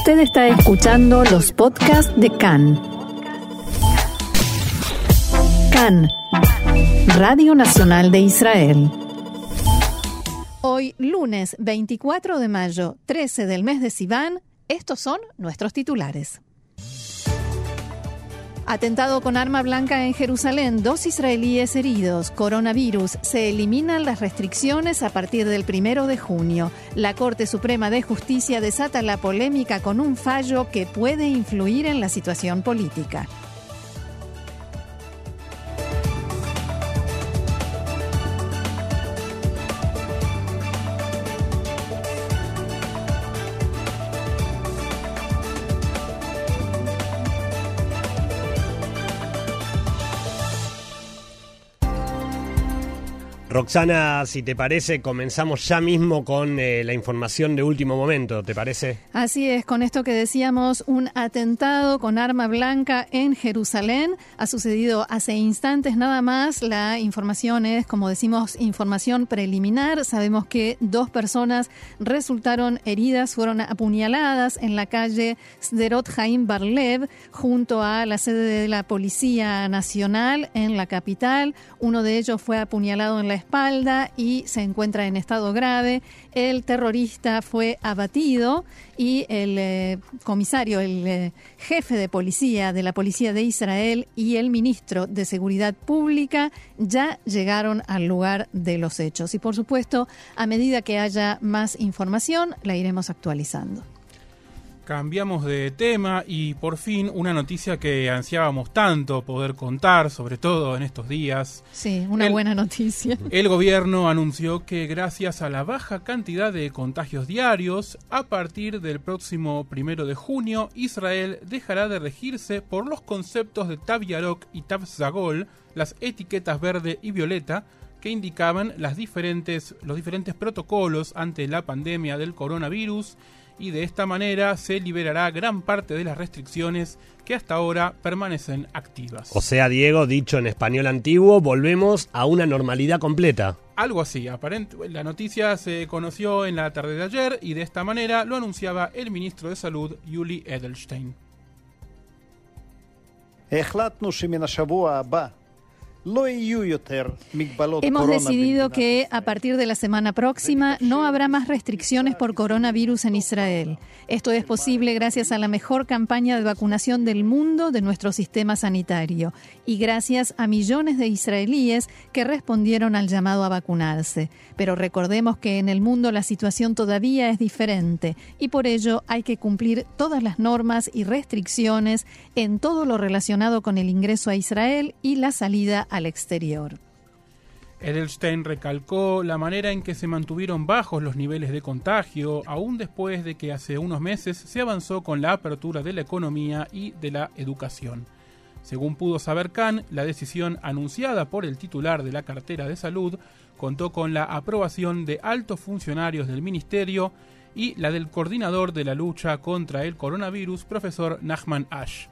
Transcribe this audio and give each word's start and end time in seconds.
Usted 0.00 0.20
está 0.20 0.48
escuchando 0.48 1.24
los 1.24 1.52
podcasts 1.52 2.10
de 2.18 2.30
CAN. 2.30 2.80
CAN, 5.70 6.08
Radio 7.18 7.54
Nacional 7.54 8.10
de 8.10 8.20
Israel. 8.20 8.90
Hoy, 10.62 10.94
lunes 10.96 11.54
24 11.58 12.38
de 12.38 12.48
mayo, 12.48 12.96
13 13.04 13.44
del 13.44 13.62
mes 13.62 13.82
de 13.82 13.90
Sivan, 13.90 14.40
estos 14.68 15.00
son 15.00 15.18
nuestros 15.36 15.74
titulares. 15.74 16.40
Atentado 18.70 19.20
con 19.20 19.36
arma 19.36 19.64
blanca 19.64 20.06
en 20.06 20.14
Jerusalén, 20.14 20.84
dos 20.84 21.04
israelíes 21.04 21.74
heridos. 21.74 22.30
Coronavirus. 22.30 23.18
Se 23.20 23.48
eliminan 23.48 24.04
las 24.04 24.20
restricciones 24.20 25.02
a 25.02 25.10
partir 25.10 25.48
del 25.48 25.64
primero 25.64 26.06
de 26.06 26.16
junio. 26.16 26.70
La 26.94 27.14
Corte 27.14 27.48
Suprema 27.48 27.90
de 27.90 28.02
Justicia 28.02 28.60
desata 28.60 29.02
la 29.02 29.16
polémica 29.16 29.80
con 29.80 29.98
un 29.98 30.14
fallo 30.14 30.70
que 30.70 30.86
puede 30.86 31.26
influir 31.26 31.84
en 31.86 31.98
la 31.98 32.08
situación 32.08 32.62
política. 32.62 33.26
Roxana, 53.50 54.24
si 54.26 54.44
te 54.44 54.54
parece, 54.54 55.02
comenzamos 55.02 55.66
ya 55.66 55.80
mismo 55.80 56.24
con 56.24 56.60
eh, 56.60 56.84
la 56.84 56.92
información 56.92 57.56
de 57.56 57.64
último 57.64 57.96
momento, 57.96 58.44
¿te 58.44 58.54
parece? 58.54 58.98
Así 59.12 59.50
es, 59.50 59.64
con 59.64 59.82
esto 59.82 60.04
que 60.04 60.12
decíamos, 60.12 60.84
un 60.86 61.10
atentado 61.16 61.98
con 61.98 62.16
arma 62.16 62.46
blanca 62.46 63.08
en 63.10 63.34
Jerusalén 63.34 64.12
ha 64.38 64.46
sucedido 64.46 65.04
hace 65.10 65.32
instantes 65.32 65.96
nada 65.96 66.22
más. 66.22 66.62
La 66.62 67.00
información 67.00 67.66
es, 67.66 67.88
como 67.88 68.08
decimos, 68.08 68.54
información 68.60 69.26
preliminar. 69.26 70.04
Sabemos 70.04 70.46
que 70.46 70.76
dos 70.78 71.10
personas 71.10 71.70
resultaron 71.98 72.78
heridas, 72.84 73.34
fueron 73.34 73.60
apuñaladas 73.62 74.58
en 74.62 74.76
la 74.76 74.86
calle 74.86 75.36
Sderot 75.60 76.08
Haim 76.16 76.46
Barlev, 76.46 77.08
junto 77.32 77.82
a 77.82 78.06
la 78.06 78.16
sede 78.16 78.60
de 78.60 78.68
la 78.68 78.84
Policía 78.84 79.68
Nacional 79.68 80.50
en 80.54 80.76
la 80.76 80.86
capital. 80.86 81.56
Uno 81.80 82.04
de 82.04 82.16
ellos 82.16 82.40
fue 82.40 82.56
apuñalado 82.56 83.18
en 83.18 83.26
la 83.26 83.39
espalda 83.40 84.10
y 84.16 84.44
se 84.46 84.62
encuentra 84.62 85.06
en 85.06 85.16
estado 85.16 85.52
grave. 85.52 86.02
El 86.32 86.62
terrorista 86.62 87.42
fue 87.42 87.78
abatido 87.82 88.64
y 88.96 89.26
el 89.28 89.58
eh, 89.58 89.98
comisario, 90.22 90.80
el 90.80 91.06
eh, 91.06 91.32
jefe 91.58 91.96
de 91.96 92.08
policía 92.08 92.72
de 92.72 92.82
la 92.82 92.92
Policía 92.92 93.32
de 93.32 93.42
Israel 93.42 94.06
y 94.14 94.36
el 94.36 94.50
ministro 94.50 95.06
de 95.06 95.24
Seguridad 95.24 95.74
Pública 95.74 96.52
ya 96.78 97.18
llegaron 97.24 97.82
al 97.88 98.06
lugar 98.06 98.48
de 98.52 98.78
los 98.78 99.00
hechos. 99.00 99.34
Y 99.34 99.38
por 99.38 99.54
supuesto, 99.54 100.06
a 100.36 100.46
medida 100.46 100.82
que 100.82 100.98
haya 100.98 101.38
más 101.40 101.78
información, 101.80 102.54
la 102.62 102.76
iremos 102.76 103.10
actualizando. 103.10 103.82
Cambiamos 104.90 105.44
de 105.44 105.70
tema 105.70 106.24
y 106.26 106.54
por 106.54 106.76
fin 106.76 107.12
una 107.14 107.32
noticia 107.32 107.78
que 107.78 108.10
ansiábamos 108.10 108.72
tanto 108.72 109.22
poder 109.22 109.54
contar, 109.54 110.10
sobre 110.10 110.36
todo 110.36 110.76
en 110.76 110.82
estos 110.82 111.08
días. 111.08 111.62
Sí, 111.70 112.08
una 112.10 112.28
buena 112.28 112.56
noticia. 112.56 113.16
El 113.30 113.46
gobierno 113.48 114.10
anunció 114.10 114.66
que 114.66 114.88
gracias 114.88 115.42
a 115.42 115.48
la 115.48 115.62
baja 115.62 116.02
cantidad 116.02 116.52
de 116.52 116.72
contagios 116.72 117.28
diarios, 117.28 117.98
a 118.10 118.24
partir 118.24 118.80
del 118.80 118.98
próximo 118.98 119.62
primero 119.62 120.06
de 120.06 120.16
junio, 120.16 120.70
Israel 120.74 121.38
dejará 121.46 121.86
de 121.86 122.00
regirse 122.00 122.60
por 122.60 122.88
los 122.88 123.00
conceptos 123.00 123.68
de 123.68 123.76
Tav 123.76 124.02
Yarok 124.02 124.46
y 124.52 124.62
Tav 124.62 124.86
Zagol, 124.86 125.46
las 125.76 125.94
etiquetas 126.00 126.60
verde 126.60 126.98
y 127.00 127.12
violeta, 127.12 127.64
que 128.00 128.10
indicaban 128.10 128.74
las 128.76 128.96
diferentes, 128.96 129.76
los 129.82 129.94
diferentes 129.94 130.34
protocolos 130.34 131.12
ante 131.14 131.46
la 131.46 131.62
pandemia 131.62 132.18
del 132.18 132.34
coronavirus 132.34 133.16
y 133.60 133.70
de 133.70 133.84
esta 133.84 134.06
manera 134.06 134.56
se 134.56 134.80
liberará 134.80 135.30
gran 135.30 135.62
parte 135.62 135.94
de 135.94 136.02
las 136.02 136.18
restricciones 136.18 136.98
que 137.24 137.34
hasta 137.34 137.54
ahora 137.54 137.94
permanecen 138.02 138.66
activas. 138.72 139.30
O 139.34 139.40
sea, 139.40 139.68
Diego, 139.68 140.06
dicho 140.06 140.38
en 140.38 140.48
español 140.48 140.88
antiguo, 140.88 141.40
volvemos 141.40 142.08
a 142.12 142.24
una 142.26 142.46
normalidad 142.46 142.98
completa. 142.98 143.56
Algo 143.76 144.00
así, 144.00 144.26
aparente. 144.26 144.76
La 144.88 145.04
noticia 145.04 145.56
se 145.56 145.86
conoció 145.86 146.46
en 146.46 146.56
la 146.56 146.72
tarde 146.72 146.96
de 146.96 147.04
ayer 147.04 147.38
y 147.40 147.54
de 147.54 147.62
esta 147.62 147.84
manera 147.84 148.24
lo 148.24 148.36
anunciaba 148.36 148.90
el 148.94 149.10
ministro 149.10 149.48
de 149.48 149.56
Salud, 149.56 149.96
Yuli 150.06 150.42
Edelstein. 150.46 151.14
Hemos 157.82 158.08
decidido 158.08 158.70
que 158.70 159.06
a 159.10 159.20
partir 159.20 159.58
de 159.58 159.66
la 159.66 159.74
semana 159.74 160.14
próxima 160.14 160.78
no 160.80 161.04
habrá 161.04 161.28
más 161.28 161.46
restricciones 161.46 162.14
por 162.14 162.34
coronavirus 162.34 163.04
en 163.04 163.16
Israel. 163.16 163.78
Esto 164.08 164.30
es 164.30 164.44
posible 164.44 164.94
gracias 164.94 165.30
a 165.30 165.38
la 165.38 165.46
mejor 165.46 165.86
campaña 165.86 166.36
de 166.36 166.42
vacunación 166.42 167.04
del 167.04 167.22
mundo 167.22 167.70
de 167.70 167.82
nuestro 167.82 168.12
sistema 168.12 168.56
sanitario 168.56 169.34
y 169.66 169.76
gracias 169.76 170.34
a 170.38 170.46
millones 170.46 170.96
de 170.96 171.06
israelíes 171.06 171.88
que 172.12 172.24
respondieron 172.24 172.96
al 172.96 173.08
llamado 173.08 173.44
a 173.44 173.50
vacunarse. 173.50 174.30
Pero 174.56 174.76
recordemos 174.76 175.36
que 175.36 175.58
en 175.58 175.68
el 175.68 175.82
mundo 175.82 176.12
la 176.12 176.22
situación 176.22 176.74
todavía 176.74 177.28
es 177.28 177.38
diferente 177.38 178.16
y 178.38 178.48
por 178.48 178.66
ello 178.66 179.04
hay 179.06 179.22
que 179.22 179.36
cumplir 179.36 179.86
todas 179.96 180.22
las 180.22 180.38
normas 180.38 180.90
y 180.92 181.04
restricciones 181.04 182.06
en 182.34 182.58
todo 182.58 182.86
lo 182.86 182.96
relacionado 182.96 183.60
con 183.60 183.76
el 183.76 183.90
ingreso 183.90 184.30
a 184.30 184.34
Israel 184.34 184.94
y 185.02 185.16
la 185.16 185.30
salida 185.30 185.86
al 185.90 186.06
exterior. 186.06 186.78
Edelstein 187.80 188.44
recalcó 188.44 189.22
la 189.22 189.38
manera 189.38 189.70
en 189.70 189.82
que 189.82 189.94
se 189.94 190.06
mantuvieron 190.06 190.66
bajos 190.66 191.02
los 191.02 191.16
niveles 191.16 191.50
de 191.50 191.62
contagio, 191.62 192.42
aún 192.46 192.76
después 192.76 193.24
de 193.24 193.36
que 193.36 193.52
hace 193.52 193.78
unos 193.78 194.00
meses 194.00 194.36
se 194.36 194.60
avanzó 194.60 195.02
con 195.02 195.22
la 195.22 195.32
apertura 195.32 195.82
de 195.82 195.94
la 195.94 196.02
economía 196.02 196.68
y 196.72 196.90
de 196.92 197.10
la 197.10 197.30
educación. 197.36 198.06
Según 198.62 198.96
pudo 198.96 199.18
saber 199.18 199.50
Khan, 199.50 199.84
la 199.90 200.04
decisión 200.04 200.58
anunciada 200.62 201.30
por 201.30 201.46
el 201.46 201.56
titular 201.56 202.02
de 202.02 202.12
la 202.12 202.22
cartera 202.22 202.68
de 202.68 202.76
salud 202.76 203.18
contó 203.56 203.92
con 203.92 204.12
la 204.12 204.24
aprobación 204.24 205.06
de 205.06 205.18
altos 205.22 205.60
funcionarios 205.60 206.26
del 206.26 206.42
ministerio 206.42 207.12
y 207.54 207.74
la 207.76 207.90
del 207.90 208.08
coordinador 208.08 208.72
de 208.72 208.84
la 208.84 208.94
lucha 208.94 209.38
contra 209.38 209.84
el 209.84 209.96
coronavirus, 209.96 210.64
profesor 210.64 211.18
Nachman 211.22 211.66
Ash. 211.70 212.06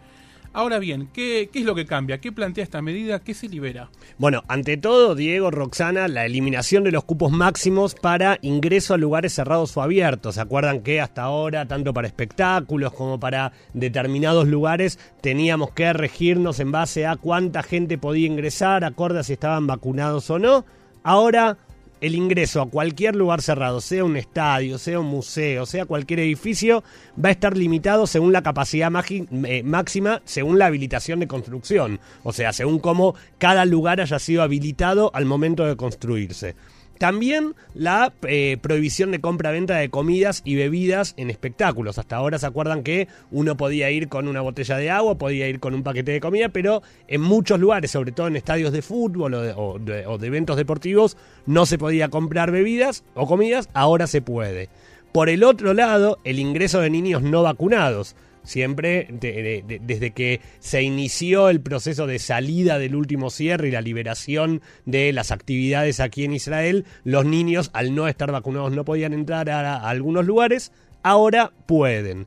Ahora 0.53 0.79
bien, 0.79 1.09
¿qué, 1.13 1.51
es 1.53 1.65
lo 1.65 1.75
que 1.75 1.87
cambia? 1.87 2.21
¿Qué 2.21 2.33
plantea 2.33 2.65
esta 2.65 2.83
medida? 2.83 3.21
¿Qué 3.21 3.35
se 3.35 3.49
libera? 3.49 3.91
Bueno, 4.17 4.43
ante 4.49 4.77
todo, 4.77 5.15
Diego, 5.15 5.51
Roxana, 5.51 6.09
la 6.09 6.25
eliminación 6.25 6.85
de 6.85 6.91
los 6.91 7.05
cupos 7.05 7.31
máximos 7.31 7.95
para 7.95 8.39
ingreso 8.43 8.95
a 8.95 8.99
lugares 8.99 9.35
cerrados 9.35 9.77
o 9.77 9.83
abiertos. 9.83 10.37
¿Se 10.37 10.41
acuerdan 10.41 10.83
que 10.83 11.01
hasta 11.01 11.23
ahora, 11.23 11.67
tanto 11.67 11.93
para 11.93 12.09
espectáculos 12.09 12.93
como 12.93 13.21
para 13.21 13.53
determinados 13.75 14.49
lugares, 14.49 14.99
teníamos 15.21 15.71
que 15.73 15.93
regirnos 15.93 16.61
en 16.61 16.73
base 16.73 17.07
a 17.07 17.17
cuánta 17.17 17.63
gente 17.63 17.99
podía 17.99 18.27
ingresar, 18.27 18.85
acorde 18.85 19.23
si 19.25 19.35
estaban 19.35 19.67
vacunados 19.67 20.31
o 20.31 20.39
no? 20.39 20.65
Ahora 21.03 21.59
el 22.01 22.15
ingreso 22.15 22.63
a 22.63 22.69
cualquier 22.69 23.17
lugar 23.17 23.43
cerrado, 23.43 23.81
sea 23.81 24.05
un 24.05 24.17
estadio, 24.17 24.79
sea 24.79 25.01
un 25.01 25.07
museo, 25.07 25.67
sea 25.67 25.87
cualquier 25.87 26.21
edificio, 26.21 26.83
va 27.23 27.29
a 27.29 27.33
estar 27.33 27.57
limitado 27.57 28.07
según 28.07 28.33
la 28.33 28.43
capacidad 28.43 28.93
eh, 29.09 29.63
máxima, 29.63 30.23
según 30.25 30.59
la 30.59 30.67
habilitación 30.67 31.21
de 31.21 31.29
construcción, 31.29 32.01
o 32.23 32.33
sea, 32.33 32.53
según 32.53 32.79
cómo 32.79 33.15
cada 33.39 33.65
lugar 33.65 34.01
haya 34.01 34.19
sido 34.19 34.43
habilitado 34.43 35.11
al 35.15 35.25
momento 35.25 35.67
de 35.67 35.77
construirse. 35.77 36.55
También 36.99 37.55
la 37.75 38.13
eh, 38.27 38.59
prohibición 38.61 39.13
de 39.13 39.21
compra-venta 39.21 39.77
de 39.77 39.89
comidas 39.89 40.43
y 40.45 40.57
bebidas 40.57 41.15
en 41.17 41.31
espectáculos. 41.31 41.99
Hasta 41.99 42.17
ahora 42.17 42.39
se 42.39 42.47
acuerdan 42.47 42.83
que 42.83 43.09
uno 43.31 43.57
podía 43.57 43.91
ir 43.91 44.09
con 44.09 44.27
una 44.27 44.41
botella 44.41 44.77
de 44.77 44.91
agua, 44.91 45.17
podía 45.17 45.49
ir 45.49 45.61
con 45.61 45.75
un 45.75 45.85
paquete 45.85 46.13
de 46.13 46.21
comida, 46.21 46.49
pero 46.49 46.83
en 47.07 47.21
muchos 47.21 47.61
lugares, 47.61 47.93
sobre 47.93 48.13
todo 48.13 48.27
en 48.27 48.37
estadios 48.37 48.73
de 48.73 48.83
fútbol 48.83 49.35
o 49.35 49.43
de, 49.79 50.05
o 50.07 50.19
de 50.19 50.27
eventos 50.27 50.57
deportivos, 50.57 51.17
no 51.47 51.67
se 51.67 51.79
podía 51.79 52.09
comprar 52.09 52.51
bebidas 52.51 53.05
o 53.15 53.27
comidas, 53.27 53.69
ahora 53.75 54.07
se 54.07 54.21
puede. 54.21 54.69
Por 55.13 55.29
el 55.29 55.45
otro 55.45 55.73
lado, 55.75 56.19
el 56.25 56.39
ingreso 56.39 56.81
de 56.81 56.91
niños 56.91 57.23
no 57.23 57.43
vacunados 57.43 58.15
siempre 58.49 59.07
desde 59.11 60.11
que 60.13 60.41
se 60.59 60.83
inició 60.83 61.51
el 61.51 61.61
proceso 61.61 62.07
de 62.07 62.19
salida 62.19 62.79
del 62.79 62.97
último 62.97 63.29
cierre 63.29 63.69
y 63.69 63.71
la 63.73 63.83
liberación 63.83 64.63
de 64.87 65.13
las 65.13 65.33
actividades 65.33 66.01
aquí 66.01 66.25
en 66.25 66.33
Israel, 66.33 66.87
los 67.05 67.27
niños 67.27 67.71
al 67.75 67.95
no 67.95 68.09
estar 68.09 68.33
vacunados 68.33 68.73
no 68.73 68.87
podían 68.87 69.13
entrar 69.13 69.51
a, 69.51 69.87
algunos 69.87 70.25
lugares, 70.25 70.73
ahora 71.03 71.53
pueden. 71.67 72.27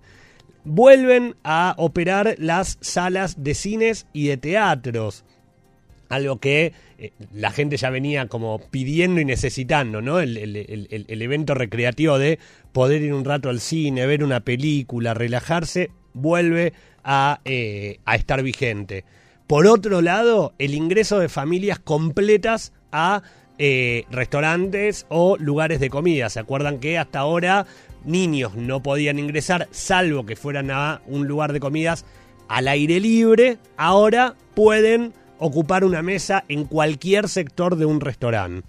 Vuelven 0.63 1.35
a 1.43 1.73
operar 1.79 2.35
las 2.37 2.77
salas 2.81 3.43
de 3.43 3.55
cines 3.55 4.05
y 4.13 4.27
de 4.27 4.37
teatros. 4.37 5.25
algo 6.09 6.39
que 6.39 6.73
eh, 6.99 7.13
la 7.33 7.49
gente 7.49 7.77
ya 7.77 7.89
venía 7.89 8.27
como 8.27 8.59
pidiendo 8.69 9.19
y 9.21 9.25
necesitando, 9.25 10.03
¿no? 10.03 10.19
El, 10.19 10.37
evento 11.07 11.55
recreativo 11.55 12.19
de 12.19 12.37
poder 12.73 13.01
ir 13.01 13.13
un 13.13 13.25
rato 13.25 13.49
al 13.49 13.59
cine, 13.59 14.05
ver 14.05 14.23
una 14.23 14.41
película, 14.41 15.15
relajarse, 15.15 15.89
vuelve 16.13 16.73
a, 17.03 17.39
eh, 17.45 17.99
estar 18.13 18.43
vigente. 18.43 19.03
Por 19.47 19.67
otro 19.67 20.01
lado, 20.01 20.53
el 20.59 20.73
ingreso 20.73 21.19
de 21.19 21.29
familias 21.29 21.79
completas 21.79 22.73
a 22.91 23.21
eh, 23.57 24.05
restaurantes 24.09 25.05
o 25.09 25.37
lugares 25.37 25.79
de 25.79 25.89
comida. 25.89 26.29
¿Se 26.29 26.39
acuerdan 26.39 26.79
que 26.79 26.97
hasta 26.97 27.19
ahora 27.19 27.65
niños 28.05 28.55
no 28.55 28.81
podían 28.81 29.19
ingresar, 29.19 29.67
salvo 29.71 30.25
que 30.25 30.35
fueran 30.35 30.71
a 30.71 31.01
un 31.05 31.27
lugar 31.27 31.53
de 31.53 31.59
comidas 31.59 32.05
al 32.47 32.67
aire 32.67 32.99
libre? 32.99 33.57
Ahora 33.77 34.35
pueden 34.55 35.13
ocupar 35.37 35.83
una 35.83 36.01
mesa 36.01 36.45
en 36.47 36.65
cualquier 36.65 37.27
sector 37.27 37.75
de 37.75 37.85
un 37.85 37.99
restaurante. 37.99 38.67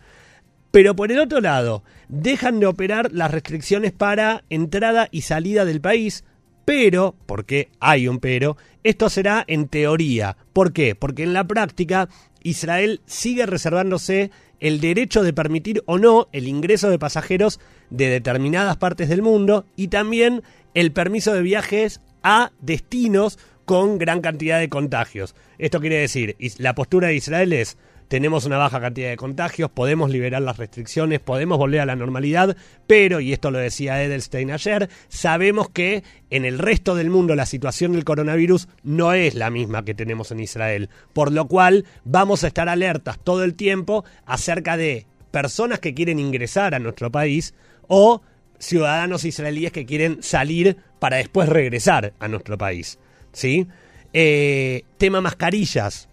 Pero 0.73 0.97
por 0.97 1.13
el 1.13 1.21
otro 1.21 1.41
lado, 1.41 1.85
dejan 2.09 2.59
de 2.59 2.67
operar 2.67 3.13
las 3.13 3.31
restricciones 3.31 3.93
para 3.93 4.43
entrada 4.49 5.07
y 5.11 5.21
salida 5.21 5.67
del 5.67 5.83
país, 5.83 6.25
pero, 6.65 7.15
porque 7.27 7.69
hay 7.81 8.09
un 8.09 8.19
pero, 8.19 8.57
esto 8.85 9.09
será 9.09 9.45
en 9.47 9.69
teoría. 9.69 10.37
¿Por 10.53 10.73
qué? 10.73 10.95
Porque 10.95 11.23
en 11.23 11.33
la 11.33 11.47
práctica 11.47 12.09
Israel 12.43 13.01
sigue 13.07 13.47
reservándose 13.47 14.31
el 14.61 14.81
derecho 14.81 15.23
de 15.23 15.33
permitir 15.33 15.83
o 15.87 15.99
no 15.99 16.29
el 16.33 16.47
ingreso 16.47 16.89
de 16.89 16.99
pasajeros 16.99 17.61
de 17.91 18.09
determinadas 18.09 18.77
partes 18.77 19.09
del 19.09 19.23
mundo 19.23 19.65
y 19.77 19.89
también 19.89 20.43
el 20.75 20.93
permiso 20.93 21.35
de 21.35 21.43
viajes 21.43 22.01
a 22.23 22.53
destinos 22.61 23.39
con 23.65 23.99
gran 23.99 24.21
cantidad 24.21 24.59
de 24.59 24.69
contagios. 24.69 25.35
Esto 25.59 25.81
quiere 25.81 25.99
decir, 25.99 26.37
la 26.59 26.75
postura 26.75 27.09
de 27.09 27.17
Israel 27.17 27.53
es, 27.53 27.77
tenemos 28.13 28.45
una 28.45 28.59
baja 28.59 28.79
cantidad 28.79 29.09
de 29.09 29.17
contagios, 29.17 29.71
podemos 29.71 30.11
liberar 30.11 30.43
las 30.43 30.59
restricciones, 30.59 31.19
podemos 31.19 31.57
volver 31.57 31.81
a 31.81 31.87
la 31.87 31.97
normalidad, 31.97 32.59
pero, 32.87 33.21
y 33.21 33.33
esto 33.33 33.51
lo 33.51 33.57
decía 33.59 34.03
Edelstein 34.03 34.51
ayer, 34.51 34.91
sabemos 35.09 35.71
que 35.71 36.05
en 36.29 36.45
el 36.45 36.59
resto 36.59 36.95
del 36.95 37.09
mundo 37.09 37.35
la 37.35 37.47
situación 37.47 37.93
del 37.93 38.05
coronavirus 38.05 38.69
no 38.83 39.15
es 39.15 39.35
la 39.35 39.49
misma 39.49 39.87
que 39.87 39.95
tenemos 39.95 40.31
en 40.31 40.41
Israel, 40.41 40.91
por 41.15 41.33
lo 41.33 41.49
cual 41.49 41.87
vamos 42.05 42.45
a 42.45 42.49
estar 42.49 42.69
alertas 42.69 43.19
todo 43.19 43.45
el 43.45 43.55
tiempo 43.55 44.05
acerca 44.27 44.77
de 44.77 45.07
personas 45.31 45.79
que 45.79 45.95
quieren 45.95 46.19
ingresar 46.19 46.75
a 46.75 46.81
nuestro 46.81 47.11
país 47.11 47.55
o 47.89 48.21
ciudadanos 48.59 49.25
israelíes 49.25 49.73
que 49.73 49.87
quieren 49.87 50.23
salir 50.23 50.77
para 50.99 51.17
después 51.17 51.49
regresar 51.49 52.13
a 52.19 52.29
nuestro 52.29 52.59
país. 52.59 52.99
¿sí? 53.33 53.69
Eh, 54.13 54.85
tema 54.99 55.23
mascarillas. 55.23 56.11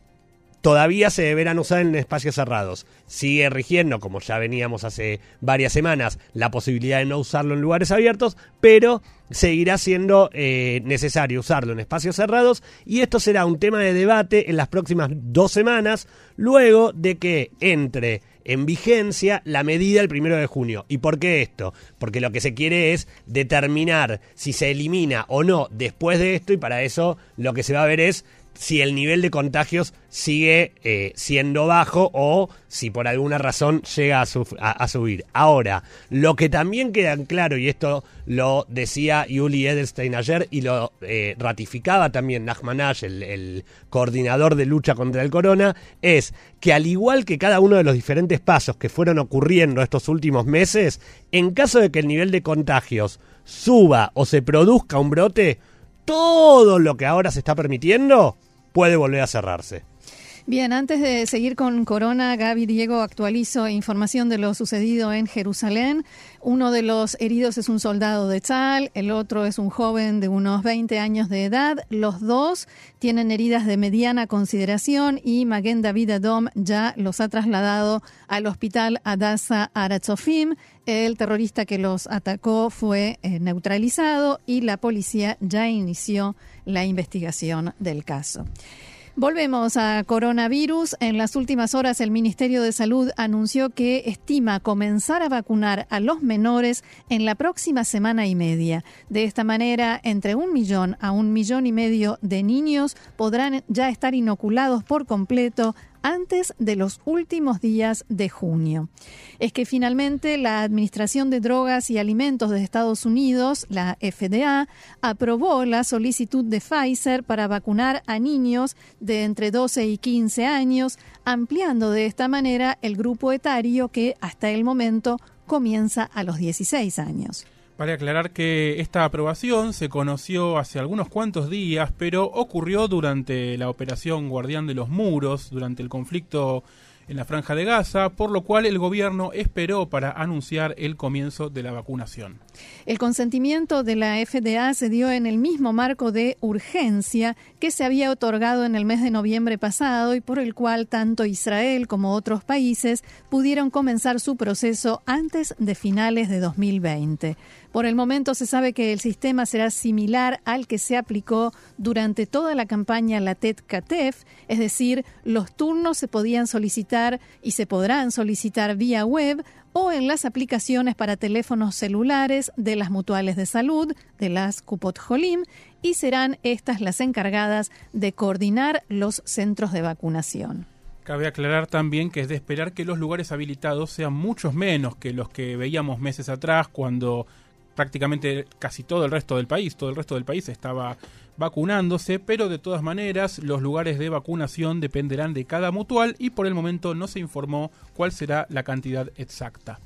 Todavía 0.61 1.09
se 1.09 1.23
deberán 1.23 1.59
usar 1.59 1.81
en 1.81 1.95
espacios 1.95 2.35
cerrados. 2.35 2.85
Sigue 3.07 3.49
rigiendo, 3.49 3.99
como 3.99 4.19
ya 4.19 4.37
veníamos 4.37 4.83
hace 4.83 5.21
varias 5.39 5.71
semanas, 5.71 6.19
la 6.33 6.51
posibilidad 6.51 6.99
de 6.99 7.05
no 7.05 7.19
usarlo 7.19 7.53
en 7.53 7.61
lugares 7.61 7.91
abiertos, 7.91 8.35
pero 8.59 9.01
seguirá 9.29 9.77
siendo 9.77 10.29
eh, 10.33 10.81
necesario 10.83 11.39
usarlo 11.39 11.73
en 11.73 11.79
espacios 11.79 12.15
cerrados 12.15 12.63
y 12.85 13.01
esto 13.01 13.19
será 13.19 13.45
un 13.45 13.59
tema 13.59 13.79
de 13.79 13.93
debate 13.93 14.49
en 14.49 14.57
las 14.57 14.67
próximas 14.67 15.09
dos 15.13 15.51
semanas, 15.51 16.07
luego 16.35 16.91
de 16.93 17.17
que 17.17 17.51
entre 17.59 18.21
en 18.49 18.65
vigencia 18.65 19.43
la 19.45 19.63
medida 19.63 20.01
el 20.01 20.09
primero 20.09 20.35
de 20.35 20.47
junio. 20.47 20.85
¿Y 20.87 20.97
por 20.97 21.19
qué 21.19 21.43
esto? 21.43 21.73
Porque 21.99 22.19
lo 22.19 22.31
que 22.31 22.41
se 22.41 22.55
quiere 22.55 22.93
es 22.93 23.07
determinar 23.27 24.21
si 24.33 24.53
se 24.53 24.71
elimina 24.71 25.25
o 25.27 25.43
no 25.43 25.67
después 25.71 26.17
de 26.17 26.35
esto 26.35 26.53
y 26.53 26.57
para 26.57 26.81
eso 26.81 27.17
lo 27.37 27.53
que 27.53 27.61
se 27.61 27.73
va 27.73 27.83
a 27.83 27.87
ver 27.87 27.99
es 27.99 28.25
si 28.53 28.81
el 28.81 28.93
nivel 28.93 29.21
de 29.21 29.31
contagios 29.31 29.93
sigue 30.09 30.73
eh, 30.83 31.13
siendo 31.15 31.67
bajo 31.67 32.09
o 32.13 32.49
si 32.67 32.89
por 32.89 33.07
alguna 33.07 33.37
razón 33.37 33.81
llega 33.83 34.21
a, 34.21 34.87
subir. 34.87 35.25
Ahora, 35.33 35.83
lo 36.09 36.35
que 36.35 36.49
también 36.49 36.91
queda 36.91 37.15
claro, 37.25 37.57
y 37.57 37.69
esto 37.69 38.03
lo 38.25 38.65
decía 38.67 39.25
Yuli 39.27 39.65
Edelstein 39.65 40.13
ayer 40.13 40.47
y 40.51 40.61
lo 40.61 40.91
eh, 41.01 41.35
ratificaba 41.37 42.11
también 42.11 42.45
Nachman 42.45 42.79
el, 43.01 43.23
el 43.23 43.65
coordinador 43.89 44.55
de 44.55 44.65
lucha 44.65 44.93
contra 44.95 45.21
el 45.21 45.29
corona, 45.29 45.75
es 46.01 46.33
que 46.59 46.73
al 46.73 46.85
igual 46.85 47.25
que 47.25 47.37
cada 47.37 47.59
uno 47.59 47.77
de 47.77 47.83
los 47.83 47.93
diferentes 47.93 48.39
pasos 48.39 48.75
que 48.75 48.89
fueron 48.89 49.19
ocurriendo 49.19 49.81
estos 49.81 50.09
últimos 50.09 50.45
meses, 50.45 50.99
en 51.31 51.51
caso 51.51 51.79
de 51.79 51.91
que 51.91 51.99
el 51.99 52.07
nivel 52.07 52.31
de 52.31 52.43
contagios 52.43 53.19
suba 53.45 54.11
o 54.13 54.25
se 54.25 54.41
produzca 54.41 54.99
un 54.99 55.09
brote, 55.09 55.59
todo 56.09 56.79
lo 56.79 56.97
que 56.97 57.05
ahora 57.05 57.29
se 57.29 57.37
está 57.37 57.53
permitiendo 57.53 58.35
puede 58.73 58.95
volver 58.95 59.21
a 59.21 59.27
cerrarse. 59.27 59.83
Bien, 60.45 60.73
antes 60.73 61.01
de 61.01 61.27
seguir 61.27 61.55
con 61.55 61.85
Corona, 61.85 62.35
Gaby 62.35 62.65
Diego 62.65 63.01
actualizo 63.01 63.67
información 63.67 64.29
de 64.29 64.37
lo 64.37 64.53
sucedido 64.53 65.13
en 65.13 65.27
Jerusalén. 65.27 66.05
Uno 66.41 66.71
de 66.71 66.81
los 66.81 67.17
heridos 67.19 67.57
es 67.57 67.69
un 67.69 67.79
soldado 67.79 68.27
de 68.29 68.41
Tzal, 68.41 68.89
el 68.93 69.11
otro 69.11 69.45
es 69.45 69.59
un 69.59 69.69
joven 69.69 70.19
de 70.19 70.27
unos 70.27 70.63
20 70.63 70.97
años 70.97 71.29
de 71.29 71.45
edad. 71.45 71.77
Los 71.89 72.21
dos 72.21 72.67
tienen 72.97 73.31
heridas 73.31 73.65
de 73.65 73.77
mediana 73.77 74.25
consideración 74.27 75.19
y 75.23 75.45
Maguen 75.45 75.81
David 75.81 76.11
Adom 76.11 76.47
ya 76.55 76.93
los 76.97 77.19
ha 77.19 77.29
trasladado 77.29 78.01
al 78.27 78.47
hospital 78.47 79.01
Adasa 79.03 79.69
Aratzofim. 79.73 80.55
El 80.85 81.17
terrorista 81.17 81.65
que 81.65 81.77
los 81.77 82.07
atacó 82.07 82.69
fue 82.71 83.19
eh, 83.21 83.39
neutralizado 83.39 84.39
y 84.47 84.61
la 84.61 84.77
policía 84.77 85.37
ya 85.41 85.67
inició 85.67 86.35
la 86.65 86.85
investigación 86.85 87.75
del 87.77 88.03
caso. 88.03 88.45
Volvemos 89.19 89.75
a 89.75 90.01
coronavirus. 90.05 90.95
En 91.01 91.17
las 91.17 91.35
últimas 91.35 91.75
horas 91.75 91.99
el 91.99 92.09
Ministerio 92.09 92.61
de 92.61 92.71
Salud 92.71 93.11
anunció 93.17 93.69
que 93.69 94.03
estima 94.05 94.61
comenzar 94.61 95.21
a 95.21 95.27
vacunar 95.27 95.87
a 95.89 95.99
los 95.99 96.21
menores 96.21 96.85
en 97.09 97.25
la 97.25 97.35
próxima 97.35 97.83
semana 97.83 98.27
y 98.27 98.35
media. 98.35 98.85
De 99.09 99.25
esta 99.25 99.43
manera, 99.43 99.99
entre 100.05 100.35
un 100.35 100.53
millón 100.53 100.95
a 101.01 101.11
un 101.11 101.33
millón 101.33 101.67
y 101.67 101.73
medio 101.73 102.17
de 102.21 102.43
niños 102.43 102.95
podrán 103.17 103.61
ya 103.67 103.89
estar 103.89 104.15
inoculados 104.15 104.85
por 104.85 105.05
completo 105.05 105.75
antes 106.01 106.53
de 106.59 106.75
los 106.75 107.01
últimos 107.05 107.61
días 107.61 108.05
de 108.09 108.29
junio. 108.29 108.89
Es 109.39 109.53
que 109.53 109.65
finalmente 109.65 110.37
la 110.37 110.61
Administración 110.61 111.29
de 111.29 111.39
Drogas 111.39 111.89
y 111.89 111.97
Alimentos 111.97 112.49
de 112.49 112.63
Estados 112.63 113.05
Unidos, 113.05 113.65
la 113.69 113.97
FDA, 114.01 114.67
aprobó 115.01 115.65
la 115.65 115.83
solicitud 115.83 116.45
de 116.45 116.61
Pfizer 116.61 117.23
para 117.23 117.47
vacunar 117.47 118.03
a 118.07 118.19
niños 118.19 118.75
de 118.99 119.23
entre 119.23 119.51
12 119.51 119.87
y 119.87 119.97
15 119.97 120.45
años, 120.45 120.99
ampliando 121.25 121.91
de 121.91 122.05
esta 122.05 122.27
manera 122.27 122.77
el 122.81 122.95
grupo 122.95 123.31
etario 123.31 123.89
que 123.89 124.15
hasta 124.21 124.49
el 124.49 124.63
momento 124.63 125.17
comienza 125.45 126.03
a 126.03 126.23
los 126.23 126.37
16 126.37 126.99
años. 126.99 127.45
Vale 127.79 127.93
aclarar 127.93 128.31
que 128.31 128.81
esta 128.81 129.05
aprobación 129.05 129.71
se 129.71 129.87
conoció 129.87 130.57
hace 130.57 130.79
algunos 130.79 131.07
cuantos 131.07 131.49
días, 131.49 131.93
pero 131.97 132.25
ocurrió 132.25 132.89
durante 132.89 133.57
la 133.57 133.69
operación 133.69 134.27
Guardián 134.27 134.67
de 134.67 134.73
los 134.73 134.89
Muros, 134.89 135.49
durante 135.49 135.81
el 135.81 135.87
conflicto 135.87 136.65
en 137.07 137.15
la 137.15 137.23
franja 137.23 137.55
de 137.55 137.63
Gaza, 137.63 138.09
por 138.09 138.31
lo 138.31 138.41
cual 138.41 138.65
el 138.65 138.79
gobierno 138.79 139.31
esperó 139.31 139.87
para 139.87 140.11
anunciar 140.11 140.75
el 140.77 140.97
comienzo 140.97 141.49
de 141.49 141.63
la 141.63 141.71
vacunación. 141.71 142.39
El 142.85 142.97
consentimiento 142.97 143.83
de 143.83 143.95
la 143.95 144.15
FDA 144.25 144.73
se 144.73 144.89
dio 144.89 145.11
en 145.11 145.25
el 145.25 145.37
mismo 145.37 145.73
marco 145.73 146.11
de 146.11 146.37
urgencia 146.41 147.37
que 147.59 147.71
se 147.71 147.83
había 147.83 148.11
otorgado 148.11 148.65
en 148.65 148.75
el 148.75 148.85
mes 148.85 149.01
de 149.01 149.11
noviembre 149.11 149.57
pasado 149.57 150.15
y 150.15 150.21
por 150.21 150.39
el 150.39 150.55
cual 150.55 150.87
tanto 150.87 151.25
Israel 151.25 151.87
como 151.87 152.13
otros 152.13 152.43
países 152.43 153.03
pudieron 153.29 153.69
comenzar 153.69 154.19
su 154.19 154.35
proceso 154.35 155.01
antes 155.05 155.53
de 155.59 155.75
finales 155.75 156.29
de 156.29 156.39
2020. 156.39 157.37
Por 157.71 157.85
el 157.85 157.95
momento 157.95 158.33
se 158.33 158.47
sabe 158.47 158.73
que 158.73 158.91
el 158.91 158.99
sistema 158.99 159.45
será 159.45 159.69
similar 159.69 160.39
al 160.43 160.65
que 160.65 160.79
se 160.79 160.97
aplicó 160.97 161.53
durante 161.77 162.25
toda 162.25 162.55
la 162.55 162.65
campaña 162.65 163.19
Latet 163.19 163.63
Katef, 163.65 164.23
es 164.47 164.57
decir, 164.57 165.05
los 165.23 165.55
turnos 165.55 165.99
se 165.99 166.07
podían 166.07 166.47
solicitar 166.47 167.19
y 167.43 167.51
se 167.51 167.67
podrán 167.67 168.11
solicitar 168.11 168.75
vía 168.75 169.05
web 169.05 169.43
o 169.73 169.91
en 169.91 170.07
las 170.07 170.25
aplicaciones 170.25 170.95
para 170.95 171.17
teléfonos 171.17 171.75
celulares 171.75 172.51
de 172.57 172.75
las 172.75 172.89
mutuales 172.89 173.35
de 173.35 173.45
salud, 173.45 173.93
de 174.17 174.29
las 174.29 174.61
Kupot 174.61 174.97
Jolim, 174.97 175.43
y 175.81 175.93
serán 175.93 176.37
estas 176.43 176.81
las 176.81 177.01
encargadas 177.01 177.71
de 177.93 178.13
coordinar 178.13 178.83
los 178.89 179.21
centros 179.25 179.71
de 179.71 179.81
vacunación. 179.81 180.65
Cabe 181.03 181.25
aclarar 181.25 181.65
también 181.65 182.11
que 182.11 182.21
es 182.21 182.27
de 182.27 182.35
esperar 182.35 182.73
que 182.73 182.85
los 182.85 182.99
lugares 182.99 183.31
habilitados 183.31 183.89
sean 183.89 184.13
muchos 184.13 184.53
menos 184.53 184.95
que 184.95 185.11
los 185.11 185.29
que 185.29 185.55
veíamos 185.55 185.99
meses 185.99 186.29
atrás 186.29 186.67
cuando 186.67 187.25
prácticamente 187.79 188.43
casi 188.59 188.83
todo 188.83 189.05
el 189.05 189.11
resto 189.11 189.37
del 189.37 189.47
país, 189.47 189.77
todo 189.77 189.89
el 189.89 189.95
resto 189.95 190.15
del 190.15 190.25
país 190.25 190.49
estaba 190.49 190.97
vacunándose, 191.37 192.19
pero 192.19 192.49
de 192.49 192.59
todas 192.59 192.83
maneras 192.83 193.39
los 193.39 193.61
lugares 193.61 193.97
de 193.97 194.09
vacunación 194.09 194.81
dependerán 194.81 195.33
de 195.33 195.45
cada 195.45 195.71
mutual 195.71 196.17
y 196.19 196.31
por 196.31 196.45
el 196.45 196.53
momento 196.53 196.93
no 196.93 197.07
se 197.07 197.21
informó 197.21 197.71
cuál 197.93 198.11
será 198.11 198.47
la 198.49 198.63
cantidad 198.63 199.09
exacta. 199.15 199.79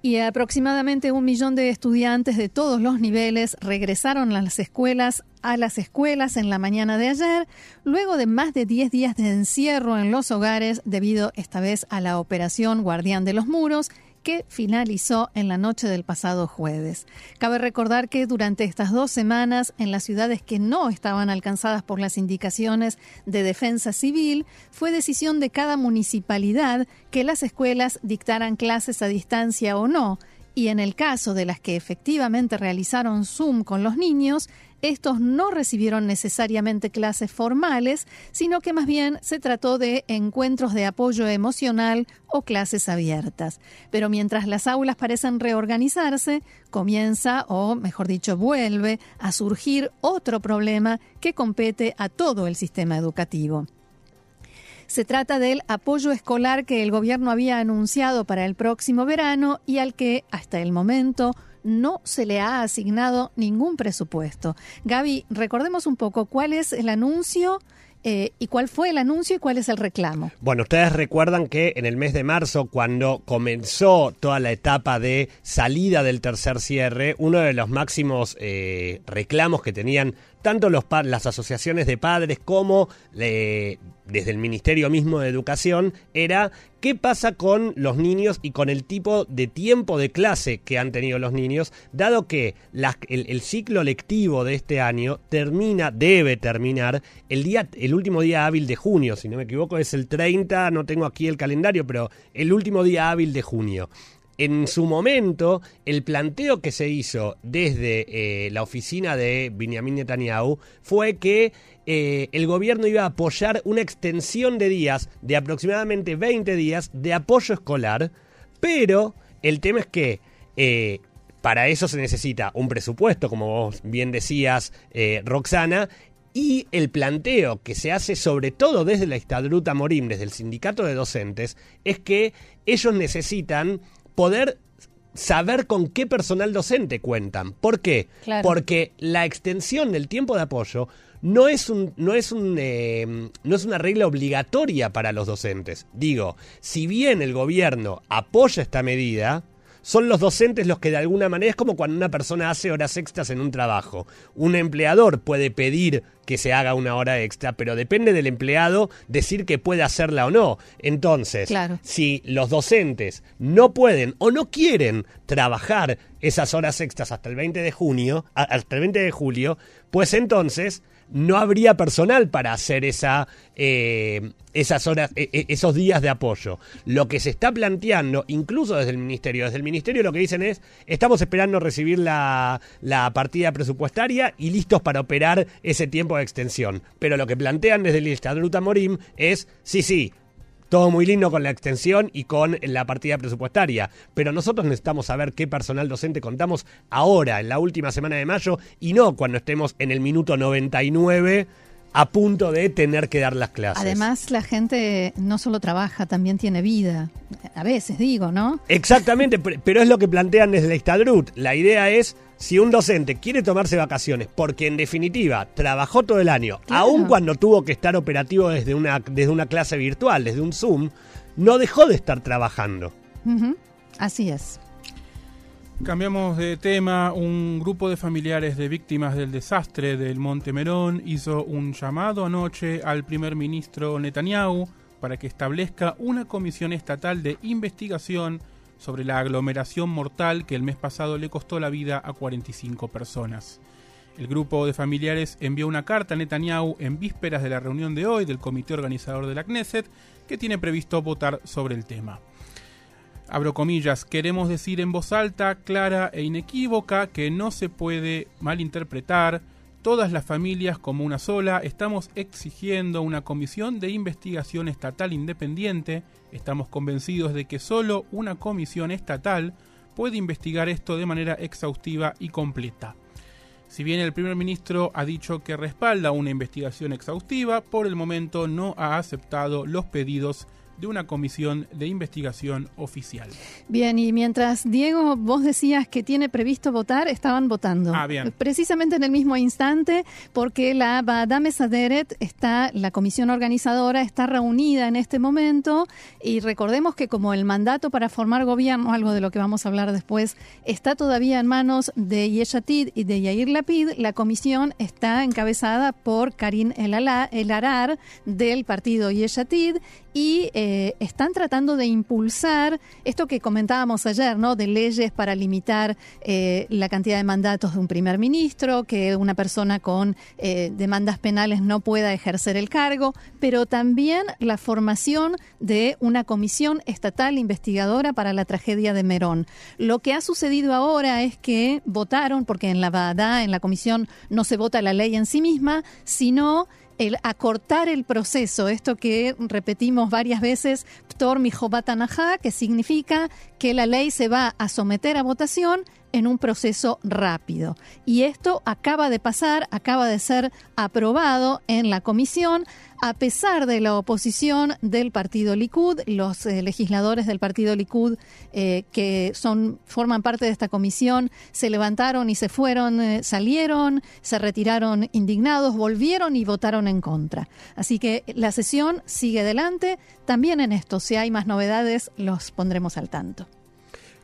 Y 0.00 0.16
aproximadamente 0.16 1.12
un 1.12 1.26
millón 1.26 1.54
de 1.54 1.68
estudiantes 1.68 2.38
de 2.38 2.48
todos 2.48 2.80
los 2.80 2.98
niveles 2.98 3.58
regresaron 3.60 4.32
a 4.32 4.40
las 4.40 4.58
escuelas 4.58 5.22
a 5.42 5.58
las 5.58 5.76
escuelas 5.76 6.36
en 6.36 6.48
la 6.48 6.58
mañana 6.58 6.96
de 6.96 7.08
ayer, 7.08 7.48
luego 7.84 8.16
de 8.16 8.26
más 8.26 8.54
de 8.54 8.64
10 8.64 8.90
días 8.90 9.16
de 9.16 9.28
encierro 9.28 9.98
en 9.98 10.10
los 10.10 10.30
hogares 10.30 10.80
debido 10.86 11.32
esta 11.34 11.60
vez 11.60 11.84
a 11.90 12.00
la 12.00 12.18
operación 12.18 12.82
Guardián 12.82 13.26
de 13.26 13.34
los 13.34 13.46
Muros 13.46 13.90
que 14.22 14.44
finalizó 14.48 15.30
en 15.34 15.48
la 15.48 15.58
noche 15.58 15.88
del 15.88 16.04
pasado 16.04 16.46
jueves. 16.46 17.06
Cabe 17.38 17.58
recordar 17.58 18.08
que 18.08 18.26
durante 18.26 18.64
estas 18.64 18.92
dos 18.92 19.10
semanas, 19.10 19.74
en 19.78 19.90
las 19.90 20.04
ciudades 20.04 20.42
que 20.42 20.58
no 20.58 20.88
estaban 20.88 21.30
alcanzadas 21.30 21.82
por 21.82 22.00
las 22.00 22.16
indicaciones 22.18 22.98
de 23.26 23.42
defensa 23.42 23.92
civil, 23.92 24.46
fue 24.70 24.90
decisión 24.90 25.40
de 25.40 25.50
cada 25.50 25.76
municipalidad 25.76 26.86
que 27.10 27.24
las 27.24 27.42
escuelas 27.42 27.98
dictaran 28.02 28.56
clases 28.56 29.02
a 29.02 29.06
distancia 29.06 29.76
o 29.76 29.88
no, 29.88 30.18
y 30.54 30.68
en 30.68 30.80
el 30.80 30.94
caso 30.94 31.34
de 31.34 31.46
las 31.46 31.60
que 31.60 31.76
efectivamente 31.76 32.58
realizaron 32.58 33.24
Zoom 33.24 33.64
con 33.64 33.82
los 33.82 33.96
niños, 33.96 34.50
estos 34.82 35.20
no 35.20 35.50
recibieron 35.50 36.06
necesariamente 36.06 36.90
clases 36.90 37.30
formales, 37.30 38.06
sino 38.32 38.60
que 38.60 38.72
más 38.72 38.86
bien 38.86 39.18
se 39.22 39.38
trató 39.38 39.78
de 39.78 40.04
encuentros 40.08 40.74
de 40.74 40.84
apoyo 40.84 41.26
emocional 41.28 42.08
o 42.26 42.42
clases 42.42 42.88
abiertas. 42.88 43.60
Pero 43.90 44.08
mientras 44.08 44.46
las 44.46 44.66
aulas 44.66 44.96
parecen 44.96 45.38
reorganizarse, 45.38 46.42
comienza, 46.70 47.46
o 47.48 47.76
mejor 47.76 48.08
dicho, 48.08 48.36
vuelve 48.36 48.98
a 49.18 49.30
surgir 49.30 49.92
otro 50.00 50.40
problema 50.40 51.00
que 51.20 51.32
compete 51.32 51.94
a 51.96 52.08
todo 52.08 52.48
el 52.48 52.56
sistema 52.56 52.96
educativo. 52.96 53.66
Se 54.88 55.04
trata 55.06 55.38
del 55.38 55.62
apoyo 55.68 56.10
escolar 56.10 56.66
que 56.66 56.82
el 56.82 56.90
gobierno 56.90 57.30
había 57.30 57.60
anunciado 57.60 58.24
para 58.26 58.44
el 58.44 58.54
próximo 58.54 59.06
verano 59.06 59.60
y 59.64 59.78
al 59.78 59.94
que, 59.94 60.24
hasta 60.30 60.60
el 60.60 60.70
momento, 60.70 61.34
no 61.64 62.00
se 62.04 62.26
le 62.26 62.40
ha 62.40 62.62
asignado 62.62 63.32
ningún 63.36 63.76
presupuesto. 63.76 64.56
Gaby, 64.84 65.26
recordemos 65.30 65.86
un 65.86 65.96
poco 65.96 66.26
cuál 66.26 66.52
es 66.52 66.72
el 66.72 66.88
anuncio 66.88 67.58
eh, 68.04 68.32
¿Y 68.40 68.48
cuál 68.48 68.68
fue 68.68 68.90
el 68.90 68.98
anuncio 68.98 69.36
y 69.36 69.38
cuál 69.38 69.58
es 69.58 69.68
el 69.68 69.76
reclamo? 69.76 70.32
Bueno, 70.40 70.64
ustedes 70.64 70.92
recuerdan 70.92 71.46
que 71.46 71.74
en 71.76 71.86
el 71.86 71.96
mes 71.96 72.12
de 72.12 72.24
marzo, 72.24 72.66
cuando 72.66 73.22
comenzó 73.24 74.12
toda 74.18 74.40
la 74.40 74.50
etapa 74.50 74.98
de 74.98 75.28
salida 75.42 76.02
del 76.02 76.20
tercer 76.20 76.60
cierre, 76.60 77.14
uno 77.18 77.38
de 77.38 77.52
los 77.52 77.68
máximos 77.68 78.36
eh, 78.40 79.02
reclamos 79.06 79.62
que 79.62 79.72
tenían 79.72 80.16
tanto 80.42 80.68
los 80.68 80.84
las 81.04 81.26
asociaciones 81.26 81.86
de 81.86 81.96
padres 81.96 82.38
como 82.44 82.88
desde 83.12 84.30
el 84.30 84.38
Ministerio 84.38 84.90
mismo 84.90 85.20
de 85.20 85.28
Educación 85.28 85.94
era 86.12 86.50
qué 86.80 86.94
pasa 86.94 87.32
con 87.32 87.72
los 87.76 87.96
niños 87.96 88.40
y 88.42 88.50
con 88.50 88.68
el 88.68 88.84
tipo 88.84 89.24
de 89.24 89.46
tiempo 89.46 89.98
de 89.98 90.10
clase 90.10 90.58
que 90.58 90.78
han 90.78 90.92
tenido 90.92 91.18
los 91.18 91.32
niños, 91.32 91.72
dado 91.92 92.26
que 92.26 92.54
el, 92.72 93.26
el, 93.28 93.40
ciclo 93.40 93.84
lectivo 93.84 94.44
de 94.44 94.54
este 94.54 94.80
año 94.80 95.20
termina, 95.28 95.90
debe 95.90 96.36
terminar 96.36 97.02
el 97.28 97.44
día, 97.44 97.68
el 97.74 97.94
último 97.94 98.20
día 98.20 98.46
hábil 98.46 98.66
de 98.66 98.76
junio, 98.76 99.16
si 99.16 99.28
no 99.28 99.36
me 99.36 99.44
equivoco 99.44 99.78
es 99.78 99.94
el 99.94 100.08
30, 100.08 100.70
no 100.72 100.84
tengo 100.84 101.06
aquí 101.06 101.28
el 101.28 101.36
calendario, 101.36 101.86
pero 101.86 102.10
el 102.34 102.52
último 102.52 102.82
día 102.82 103.10
hábil 103.10 103.32
de 103.32 103.42
junio 103.42 103.88
en 104.44 104.66
su 104.66 104.86
momento, 104.86 105.62
el 105.86 106.02
planteo 106.02 106.60
que 106.60 106.72
se 106.72 106.88
hizo 106.88 107.36
desde 107.44 108.46
eh, 108.46 108.50
la 108.50 108.64
oficina 108.64 109.16
de 109.16 109.52
Benjamin 109.54 109.94
Netanyahu 109.94 110.58
fue 110.82 111.16
que 111.16 111.52
eh, 111.86 112.28
el 112.32 112.48
gobierno 112.48 112.88
iba 112.88 113.02
a 113.02 113.06
apoyar 113.06 113.62
una 113.64 113.82
extensión 113.82 114.58
de 114.58 114.68
días, 114.68 115.10
de 115.20 115.36
aproximadamente 115.36 116.16
20 116.16 116.56
días, 116.56 116.90
de 116.92 117.14
apoyo 117.14 117.54
escolar, 117.54 118.10
pero 118.58 119.14
el 119.42 119.60
tema 119.60 119.78
es 119.78 119.86
que 119.86 120.20
eh, 120.56 120.98
para 121.40 121.68
eso 121.68 121.86
se 121.86 121.98
necesita 121.98 122.50
un 122.54 122.66
presupuesto, 122.66 123.28
como 123.28 123.46
vos 123.46 123.80
bien 123.84 124.10
decías, 124.10 124.72
Roxana, 125.24 125.88
y 126.34 126.66
el 126.72 126.90
planteo 126.90 127.60
que 127.62 127.74
se 127.74 127.92
hace 127.92 128.16
sobre 128.16 128.50
todo 128.50 128.84
desde 128.84 129.06
la 129.06 129.16
Estadruta 129.16 129.74
Morim, 129.74 130.08
desde 130.08 130.24
el 130.24 130.32
sindicato 130.32 130.84
de 130.84 130.94
docentes, 130.94 131.56
es 131.84 131.98
que 131.98 132.32
ellos 132.64 132.94
necesitan 132.94 133.80
poder 134.14 134.58
saber 135.14 135.66
con 135.66 135.88
qué 135.88 136.06
personal 136.06 136.52
docente 136.52 137.00
cuentan. 137.00 137.52
¿Por 137.52 137.80
qué? 137.80 138.08
Porque 138.42 138.92
la 138.98 139.24
extensión 139.24 139.92
del 139.92 140.08
tiempo 140.08 140.36
de 140.36 140.42
apoyo 140.42 140.88
no 141.20 141.48
es 141.48 141.70
un 141.70 141.92
no 141.96 142.14
es 142.14 142.32
un 142.32 142.56
eh, 142.58 143.30
no 143.44 143.56
es 143.56 143.64
una 143.64 143.78
regla 143.78 144.06
obligatoria 144.06 144.92
para 144.92 145.12
los 145.12 145.26
docentes. 145.26 145.86
Digo, 145.92 146.36
si 146.60 146.86
bien 146.86 147.22
el 147.22 147.32
gobierno 147.32 148.02
apoya 148.08 148.62
esta 148.62 148.82
medida, 148.82 149.44
son 149.82 150.08
los 150.08 150.20
docentes 150.20 150.66
los 150.66 150.78
que 150.78 150.90
de 150.90 150.96
alguna 150.96 151.28
manera 151.28 151.50
es 151.50 151.56
como 151.56 151.76
cuando 151.76 151.96
una 151.96 152.10
persona 152.10 152.50
hace 152.50 152.70
horas 152.70 152.96
extras 152.96 153.30
en 153.30 153.40
un 153.40 153.50
trabajo. 153.50 154.06
Un 154.34 154.54
empleador 154.54 155.20
puede 155.20 155.50
pedir 155.50 156.04
que 156.24 156.38
se 156.38 156.52
haga 156.52 156.74
una 156.74 156.94
hora 156.94 157.20
extra, 157.20 157.52
pero 157.52 157.74
depende 157.74 158.12
del 158.12 158.26
empleado 158.26 158.90
decir 159.08 159.44
que 159.44 159.58
puede 159.58 159.82
hacerla 159.82 160.26
o 160.26 160.30
no. 160.30 160.58
Entonces, 160.78 161.52
si 161.82 162.22
los 162.24 162.48
docentes 162.48 163.22
no 163.38 163.74
pueden 163.74 164.14
o 164.18 164.30
no 164.30 164.50
quieren 164.50 165.06
trabajar 165.26 165.98
esas 166.20 166.54
horas 166.54 166.80
extras 166.80 167.12
hasta 167.12 167.28
el 167.28 167.34
20 167.34 167.60
de 167.60 167.72
junio, 167.72 168.24
hasta 168.34 168.76
el 168.76 168.80
20 168.80 169.00
de 169.00 169.10
julio, 169.10 169.58
pues 169.90 170.14
entonces 170.14 170.82
no 171.12 171.36
habría 171.36 171.76
personal 171.76 172.28
para 172.28 172.52
hacer 172.52 172.84
esa, 172.84 173.28
eh, 173.56 174.32
esas 174.54 174.86
horas, 174.86 175.10
e, 175.14 175.28
e, 175.32 175.46
esos 175.48 175.74
días 175.74 176.02
de 176.02 176.08
apoyo. 176.08 176.58
Lo 176.84 177.08
que 177.08 177.20
se 177.20 177.30
está 177.30 177.52
planteando, 177.52 178.24
incluso 178.28 178.76
desde 178.76 178.90
el 178.90 178.98
ministerio, 178.98 179.44
desde 179.44 179.58
el 179.58 179.62
ministerio 179.62 180.02
lo 180.02 180.12
que 180.12 180.18
dicen 180.18 180.42
es, 180.42 180.60
estamos 180.86 181.20
esperando 181.20 181.60
recibir 181.60 181.98
la, 181.98 182.60
la 182.80 183.12
partida 183.12 183.52
presupuestaria 183.52 184.34
y 184.38 184.50
listos 184.50 184.82
para 184.82 185.00
operar 185.00 185.46
ese 185.62 185.86
tiempo 185.86 186.16
de 186.16 186.22
extensión. 186.22 186.82
Pero 186.98 187.16
lo 187.16 187.26
que 187.26 187.36
plantean 187.36 187.82
desde 187.82 187.98
el 187.98 188.06
Estatuto 188.08 188.60
Morim 188.60 188.98
es, 189.16 189.48
sí, 189.62 189.82
sí, 189.82 190.12
todo 190.72 190.90
muy 190.90 191.04
lindo 191.04 191.30
con 191.30 191.42
la 191.42 191.50
extensión 191.50 192.08
y 192.14 192.24
con 192.24 192.56
la 192.62 192.86
partida 192.86 193.18
presupuestaria, 193.18 193.90
pero 194.14 194.32
nosotros 194.32 194.64
necesitamos 194.64 195.04
saber 195.04 195.34
qué 195.34 195.46
personal 195.46 195.86
docente 195.86 196.22
contamos 196.22 196.64
ahora, 196.88 197.40
en 197.40 197.50
la 197.50 197.58
última 197.58 197.92
semana 197.92 198.16
de 198.16 198.24
mayo, 198.24 198.58
y 198.80 198.94
no 198.94 199.14
cuando 199.14 199.36
estemos 199.36 199.74
en 199.78 199.90
el 199.90 200.00
minuto 200.00 200.38
99 200.38 201.46
a 201.92 202.10
punto 202.10 202.52
de 202.52 202.68
tener 202.68 203.08
que 203.08 203.20
dar 203.20 203.36
las 203.36 203.50
clases. 203.50 203.82
Además, 203.82 204.30
la 204.30 204.42
gente 204.42 205.12
no 205.16 205.38
solo 205.38 205.60
trabaja, 205.60 206.06
también 206.06 206.38
tiene 206.38 206.62
vida. 206.62 207.10
A 207.54 207.62
veces 207.62 207.98
digo, 207.98 208.32
¿no? 208.32 208.60
Exactamente, 208.68 209.38
pero 209.38 209.82
es 209.82 209.88
lo 209.88 209.98
que 209.98 210.08
plantean 210.08 210.52
desde 210.52 210.66
el 210.66 210.72
Estadrut. 210.72 211.30
La 211.34 211.54
idea 211.54 211.90
es 211.90 212.16
si 212.36 212.58
un 212.58 212.70
docente 212.70 213.16
quiere 213.16 213.42
tomarse 213.42 213.76
vacaciones, 213.76 214.28
porque 214.34 214.66
en 214.66 214.76
definitiva 214.76 215.46
trabajó 215.54 216.02
todo 216.02 216.20
el 216.20 216.28
año, 216.28 216.60
aun 216.70 217.04
cuando 217.04 217.34
tuvo 217.34 217.64
que 217.64 217.72
estar 217.72 217.94
operativo 217.94 218.48
desde 218.48 218.74
una, 218.74 218.98
desde 218.98 219.30
una 219.30 219.46
clase 219.46 219.76
virtual, 219.76 220.24
desde 220.24 220.40
un 220.40 220.52
Zoom, 220.52 220.90
no 221.36 221.58
dejó 221.58 221.86
de 221.86 221.94
estar 221.94 222.20
trabajando. 222.20 222.92
Así 223.98 224.30
es. 224.30 224.58
Cambiamos 225.84 226.36
de 226.36 226.56
tema. 226.56 227.12
Un 227.12 227.58
grupo 227.58 227.90
de 227.90 227.96
familiares 227.96 228.56
de 228.56 228.68
víctimas 228.68 229.16
del 229.16 229.32
desastre 229.32 229.96
del 229.96 230.20
Monte 230.20 230.52
Merón 230.52 231.02
hizo 231.04 231.42
un 231.42 231.72
llamado 231.72 232.24
anoche 232.24 232.82
al 232.84 233.04
primer 233.04 233.34
ministro 233.34 233.98
Netanyahu 233.98 234.68
para 235.00 235.16
que 235.16 235.26
establezca 235.26 235.96
una 235.98 236.24
comisión 236.24 236.72
estatal 236.72 237.24
de 237.24 237.36
investigación 237.42 238.40
sobre 238.78 239.04
la 239.04 239.18
aglomeración 239.18 239.90
mortal 239.90 240.46
que 240.46 240.54
el 240.54 240.62
mes 240.62 240.76
pasado 240.76 241.18
le 241.18 241.28
costó 241.28 241.58
la 241.58 241.68
vida 241.68 242.00
a 242.04 242.12
45 242.12 242.86
personas. 242.86 243.60
El 244.16 244.28
grupo 244.28 244.66
de 244.66 244.74
familiares 244.74 245.36
envió 245.40 245.66
una 245.66 245.84
carta 245.84 246.14
a 246.14 246.16
Netanyahu 246.16 246.76
en 246.78 247.00
vísperas 247.00 247.42
de 247.42 247.50
la 247.50 247.58
reunión 247.58 247.96
de 247.96 248.06
hoy 248.06 248.24
del 248.24 248.38
comité 248.38 248.74
organizador 248.74 249.26
de 249.26 249.34
la 249.34 249.42
Knesset, 249.42 249.90
que 250.28 250.38
tiene 250.38 250.58
previsto 250.58 251.02
votar 251.02 251.40
sobre 251.42 251.74
el 251.74 251.86
tema. 251.86 252.20
Abro 253.34 253.54
comillas, 253.54 254.04
queremos 254.04 254.50
decir 254.50 254.78
en 254.78 254.92
voz 254.92 255.10
alta, 255.10 255.54
clara 255.54 256.10
e 256.12 256.22
inequívoca 256.22 257.06
que 257.06 257.30
no 257.30 257.50
se 257.50 257.70
puede 257.70 258.28
malinterpretar 258.42 259.40
todas 259.80 260.12
las 260.12 260.26
familias 260.26 260.78
como 260.78 261.02
una 261.02 261.18
sola, 261.18 261.60
estamos 261.64 262.10
exigiendo 262.14 263.00
una 263.00 263.22
comisión 263.22 263.80
de 263.80 263.88
investigación 263.88 264.68
estatal 264.68 265.14
independiente, 265.14 266.02
estamos 266.30 266.68
convencidos 266.68 267.32
de 267.32 267.46
que 267.46 267.58
solo 267.58 268.04
una 268.12 268.34
comisión 268.34 268.90
estatal 268.90 269.54
puede 269.96 270.18
investigar 270.18 270.68
esto 270.68 270.98
de 270.98 271.06
manera 271.06 271.32
exhaustiva 271.32 272.12
y 272.18 272.28
completa. 272.28 272.96
Si 273.66 273.82
bien 273.82 274.00
el 274.00 274.12
primer 274.12 274.36
ministro 274.36 274.90
ha 274.92 275.06
dicho 275.06 275.42
que 275.42 275.56
respalda 275.56 276.10
una 276.10 276.28
investigación 276.28 276.92
exhaustiva, 276.92 277.62
por 277.62 277.86
el 277.86 277.96
momento 277.96 278.46
no 278.46 278.74
ha 278.76 278.98
aceptado 278.98 279.64
los 279.64 279.86
pedidos 279.86 280.46
de 280.78 280.86
una 280.86 281.06
comisión 281.06 281.66
de 281.72 281.86
investigación 281.86 282.68
oficial. 282.76 283.28
Bien, 283.68 283.98
y 283.98 284.12
mientras 284.12 284.68
Diego, 284.68 285.16
vos 285.16 285.42
decías 285.42 285.86
que 285.88 286.02
tiene 286.02 286.28
previsto 286.28 286.72
votar, 286.72 287.08
estaban 287.08 287.48
votando. 287.48 287.94
Ah, 287.94 288.06
bien. 288.06 288.32
Precisamente 288.36 288.96
en 288.96 289.04
el 289.04 289.10
mismo 289.10 289.36
instante, 289.36 290.04
porque 290.32 290.74
la 290.74 291.02
Badame 291.02 291.52
Saderet 291.52 292.16
está, 292.20 292.70
la 292.74 292.90
comisión 292.90 293.30
organizadora, 293.30 294.02
está 294.02 294.26
reunida 294.26 294.88
en 294.88 294.96
este 294.96 295.18
momento, 295.18 295.86
y 296.22 296.40
recordemos 296.40 296.94
que 296.94 297.08
como 297.08 297.34
el 297.34 297.44
mandato 297.44 297.90
para 297.90 298.08
formar 298.08 298.44
gobierno, 298.44 298.92
algo 298.92 299.12
de 299.12 299.20
lo 299.20 299.30
que 299.30 299.38
vamos 299.38 299.64
a 299.64 299.68
hablar 299.68 299.92
después, 299.92 300.36
está 300.64 300.96
todavía 300.96 301.40
en 301.40 301.46
manos 301.46 301.92
de 301.96 302.30
Yeshatid 302.30 302.90
y 302.94 303.04
de 303.04 303.20
Yair 303.20 303.48
Lapid, 303.48 303.90
la 303.98 304.12
comisión 304.12 304.74
está 304.78 305.24
encabezada 305.24 305.92
por 305.92 306.34
Karim 306.34 306.72
El, 306.76 306.94
El 306.94 307.50
Arar 307.50 307.98
del 308.24 308.64
partido 308.64 309.10
Yeshatid 309.10 309.76
y 310.14 310.50
eh, 310.54 310.94
están 311.00 311.32
tratando 311.32 311.76
de 311.76 311.86
impulsar 311.86 312.80
esto 313.04 313.26
que 313.26 313.40
comentábamos 313.40 314.06
ayer, 314.06 314.38
¿no? 314.38 314.56
De 314.56 314.66
leyes 314.66 315.10
para 315.10 315.34
limitar 315.34 315.96
eh, 316.20 316.66
la 316.68 316.88
cantidad 316.88 317.16
de 317.16 317.24
mandatos 317.24 317.74
de 317.74 317.80
un 317.80 317.88
primer 317.88 318.18
ministro, 318.18 318.84
que 318.84 319.16
una 319.16 319.34
persona 319.34 319.80
con 319.80 320.16
eh, 320.38 320.72
demandas 320.76 321.18
penales 321.18 321.62
no 321.62 321.80
pueda 321.80 322.12
ejercer 322.12 322.56
el 322.56 322.68
cargo, 322.68 323.14
pero 323.40 323.66
también 323.66 324.24
la 324.38 324.58
formación 324.58 325.36
de 325.60 325.96
una 326.00 326.24
comisión 326.24 326.82
estatal 326.86 327.38
investigadora 327.38 328.12
para 328.12 328.32
la 328.32 328.44
tragedia 328.44 328.92
de 328.94 329.02
Merón. 329.02 329.46
Lo 329.78 330.00
que 330.00 330.12
ha 330.12 330.20
sucedido 330.20 330.74
ahora 330.74 331.22
es 331.22 331.38
que 331.38 331.82
votaron, 331.84 332.44
porque 332.44 332.70
en 332.70 332.80
la 332.80 332.90
Bada, 332.90 333.42
en 333.44 333.50
la 333.50 333.60
comisión, 333.60 334.08
no 334.28 334.44
se 334.44 334.56
vota 334.56 334.82
la 334.82 334.92
ley 334.92 335.16
en 335.16 335.26
sí 335.26 335.40
misma, 335.40 335.84
sino 336.04 336.68
el 336.98 337.16
acortar 337.22 337.88
el 337.88 338.04
proceso, 338.04 338.68
esto 338.68 338.96
que 338.96 339.34
repetimos 339.38 340.10
varias 340.10 340.40
veces, 340.40 340.86
Ptor 341.08 341.38
Mijobatanaja, 341.38 342.38
que 342.38 342.50
significa 342.50 343.28
que 343.58 343.74
la 343.74 343.86
ley 343.86 344.10
se 344.10 344.28
va 344.28 344.54
a 344.58 344.68
someter 344.68 345.16
a 345.16 345.22
votación 345.22 345.82
en 346.12 346.26
un 346.26 346.38
proceso 346.38 346.98
rápido. 347.02 347.76
Y 348.04 348.22
esto 348.22 348.62
acaba 348.64 349.10
de 349.10 349.18
pasar, 349.18 349.68
acaba 349.70 350.06
de 350.06 350.18
ser 350.18 350.52
aprobado 350.76 351.60
en 351.66 351.90
la 351.90 352.00
comisión, 352.00 352.64
a 353.02 353.14
pesar 353.14 353.66
de 353.66 353.80
la 353.80 353.98
oposición 353.98 354.74
del 354.80 355.10
partido 355.10 355.56
Likud, 355.56 356.00
los 356.06 356.46
eh, 356.46 356.62
legisladores 356.62 357.26
del 357.26 357.40
partido 357.40 357.74
Likud 357.74 358.16
eh, 358.52 358.84
que 358.92 359.32
son 359.34 359.80
forman 359.86 360.22
parte 360.22 360.44
de 360.44 360.52
esta 360.52 360.68
comisión 360.68 361.30
se 361.50 361.68
levantaron 361.68 362.30
y 362.30 362.36
se 362.36 362.48
fueron, 362.48 363.00
eh, 363.00 363.22
salieron, 363.24 364.02
se 364.20 364.38
retiraron 364.38 365.08
indignados, 365.10 365.76
volvieron 365.76 366.36
y 366.36 366.44
votaron 366.44 366.86
en 366.86 367.00
contra. 367.00 367.48
Así 367.74 367.98
que 367.98 368.22
la 368.34 368.52
sesión 368.52 369.02
sigue 369.04 369.40
adelante. 369.40 369.98
También 370.24 370.60
en 370.60 370.70
esto, 370.72 371.00
si 371.00 371.16
hay 371.16 371.30
más 371.30 371.46
novedades, 371.46 372.10
los 372.16 372.52
pondremos 372.52 372.96
al 372.96 373.10
tanto. 373.10 373.48